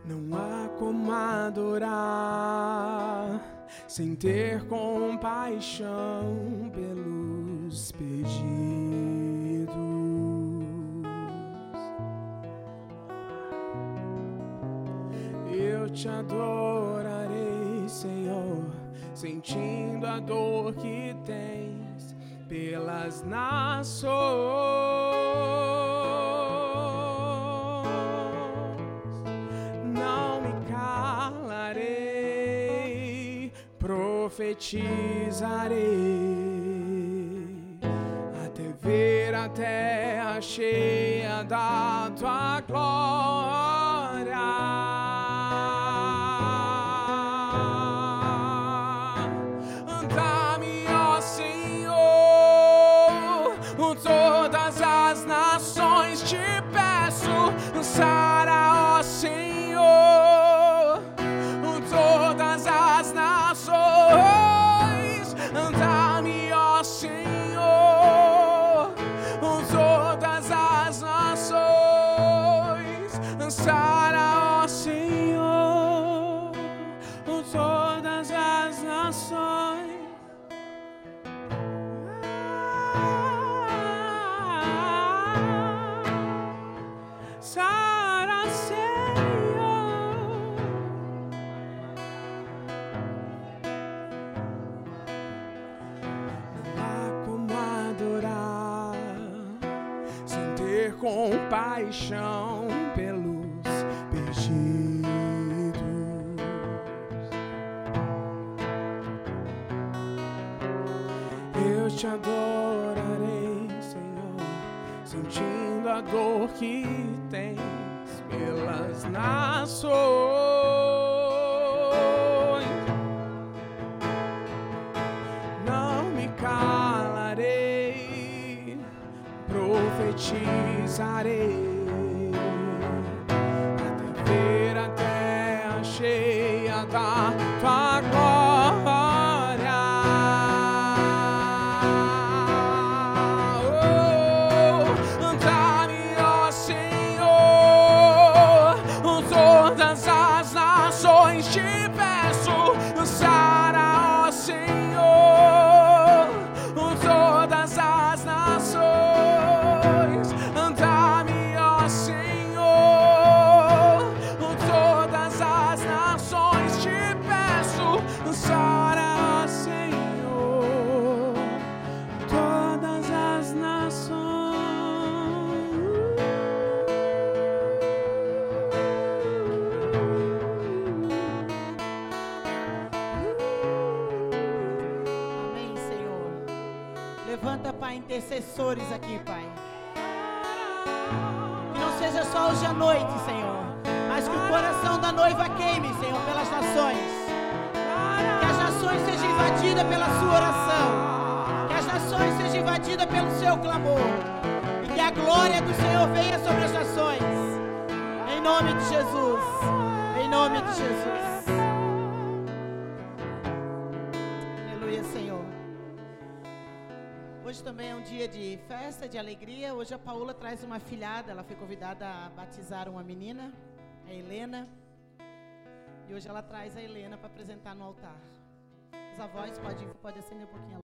Não 0.05 0.37
há 0.37 0.69
como 0.79 1.11
adorar 1.11 2.37
sem 3.87 4.15
ter 4.15 4.63
compaixão 4.65 6.71
pelos 6.73 7.91
pedidos. 7.91 8.37
Eu 15.51 15.89
te 15.89 16.07
adorarei, 16.07 17.87
Senhor, 17.87 18.65
sentindo 19.13 20.05
a 20.05 20.19
dor 20.19 20.73
que 20.73 21.15
tem 21.25 21.87
pelas 22.47 23.23
nações. 23.23 25.06
Profetizarei 34.47 35.77
até 38.45 38.63
ver 38.81 39.35
a 39.35 39.49
terra 39.49 40.39
cheia 40.39 41.43
da 41.43 42.09
tua 42.15 42.61
glória. 42.61 43.17
Paixão 101.87 102.67
pelos 102.95 103.47
perdidos. 104.11 104.57
Eu 111.55 111.89
te 111.89 112.07
adorarei, 112.07 113.69
Senhor, 113.81 114.35
sentindo 115.05 115.89
a 115.89 116.01
dor 116.01 116.49
que 116.49 116.83
intercessores 188.37 188.91
aqui, 188.91 189.19
Pai. 189.25 189.43
Que 191.73 191.79
não 191.79 191.97
seja 191.97 192.23
só 192.25 192.49
hoje 192.49 192.65
à 192.65 192.73
noite, 192.73 193.11
Senhor, 193.25 193.63
mas 194.07 194.27
que 194.27 194.35
o 194.35 194.47
coração 194.47 194.99
da 194.99 195.11
noiva 195.11 195.49
queime, 195.49 195.87
Senhor, 195.95 196.21
pelas 196.21 196.49
nações. 196.49 196.97
Que 197.73 198.45
as 198.45 198.57
nações 198.57 199.01
sejam 199.05 199.31
invadidas 199.31 199.83
pela 199.85 200.05
sua 200.19 200.35
oração. 200.35 201.67
Que 201.67 201.73
as 201.73 201.85
nações 201.87 202.37
sejam 202.37 202.61
invadidas 202.61 203.05
pelo 203.07 203.31
seu 203.39 203.57
clamor. 203.57 204.07
E 204.83 204.87
que 204.87 204.99
a 204.99 205.11
glória 205.11 205.61
do 205.61 205.73
Senhor 205.73 206.07
venha 206.09 206.39
sobre 206.39 206.63
as 206.63 206.71
nações. 206.71 207.23
Em 208.35 208.41
nome 208.41 208.73
de 208.73 208.89
Jesus. 208.89 209.43
Em 210.21 210.29
nome 210.29 210.61
de 210.61 210.73
Jesus. 210.75 211.36
Também 217.67 217.89
é 217.89 217.95
um 217.95 218.01
dia 218.01 218.29
de 218.29 218.57
festa, 218.65 219.09
de 219.09 219.17
alegria. 219.17 219.73
Hoje 219.73 219.93
a 219.93 219.99
Paula 219.99 220.33
traz 220.33 220.63
uma 220.63 220.79
filhada. 220.79 221.33
Ela 221.33 221.43
foi 221.43 221.53
convidada 221.57 222.07
a 222.07 222.29
batizar 222.29 222.87
uma 222.87 223.03
menina, 223.03 223.53
a 224.07 224.13
Helena. 224.13 224.69
E 226.07 226.13
hoje 226.13 226.29
ela 226.29 226.41
traz 226.41 226.77
a 226.77 226.81
Helena 226.81 227.17
para 227.17 227.27
apresentar 227.27 227.75
no 227.75 227.83
altar. 227.83 228.15
Os 229.11 229.19
avós 229.19 229.59
podem, 229.59 229.85
pode 230.01 230.17
acender 230.17 230.45
um 230.45 230.49
pouquinho 230.49 230.86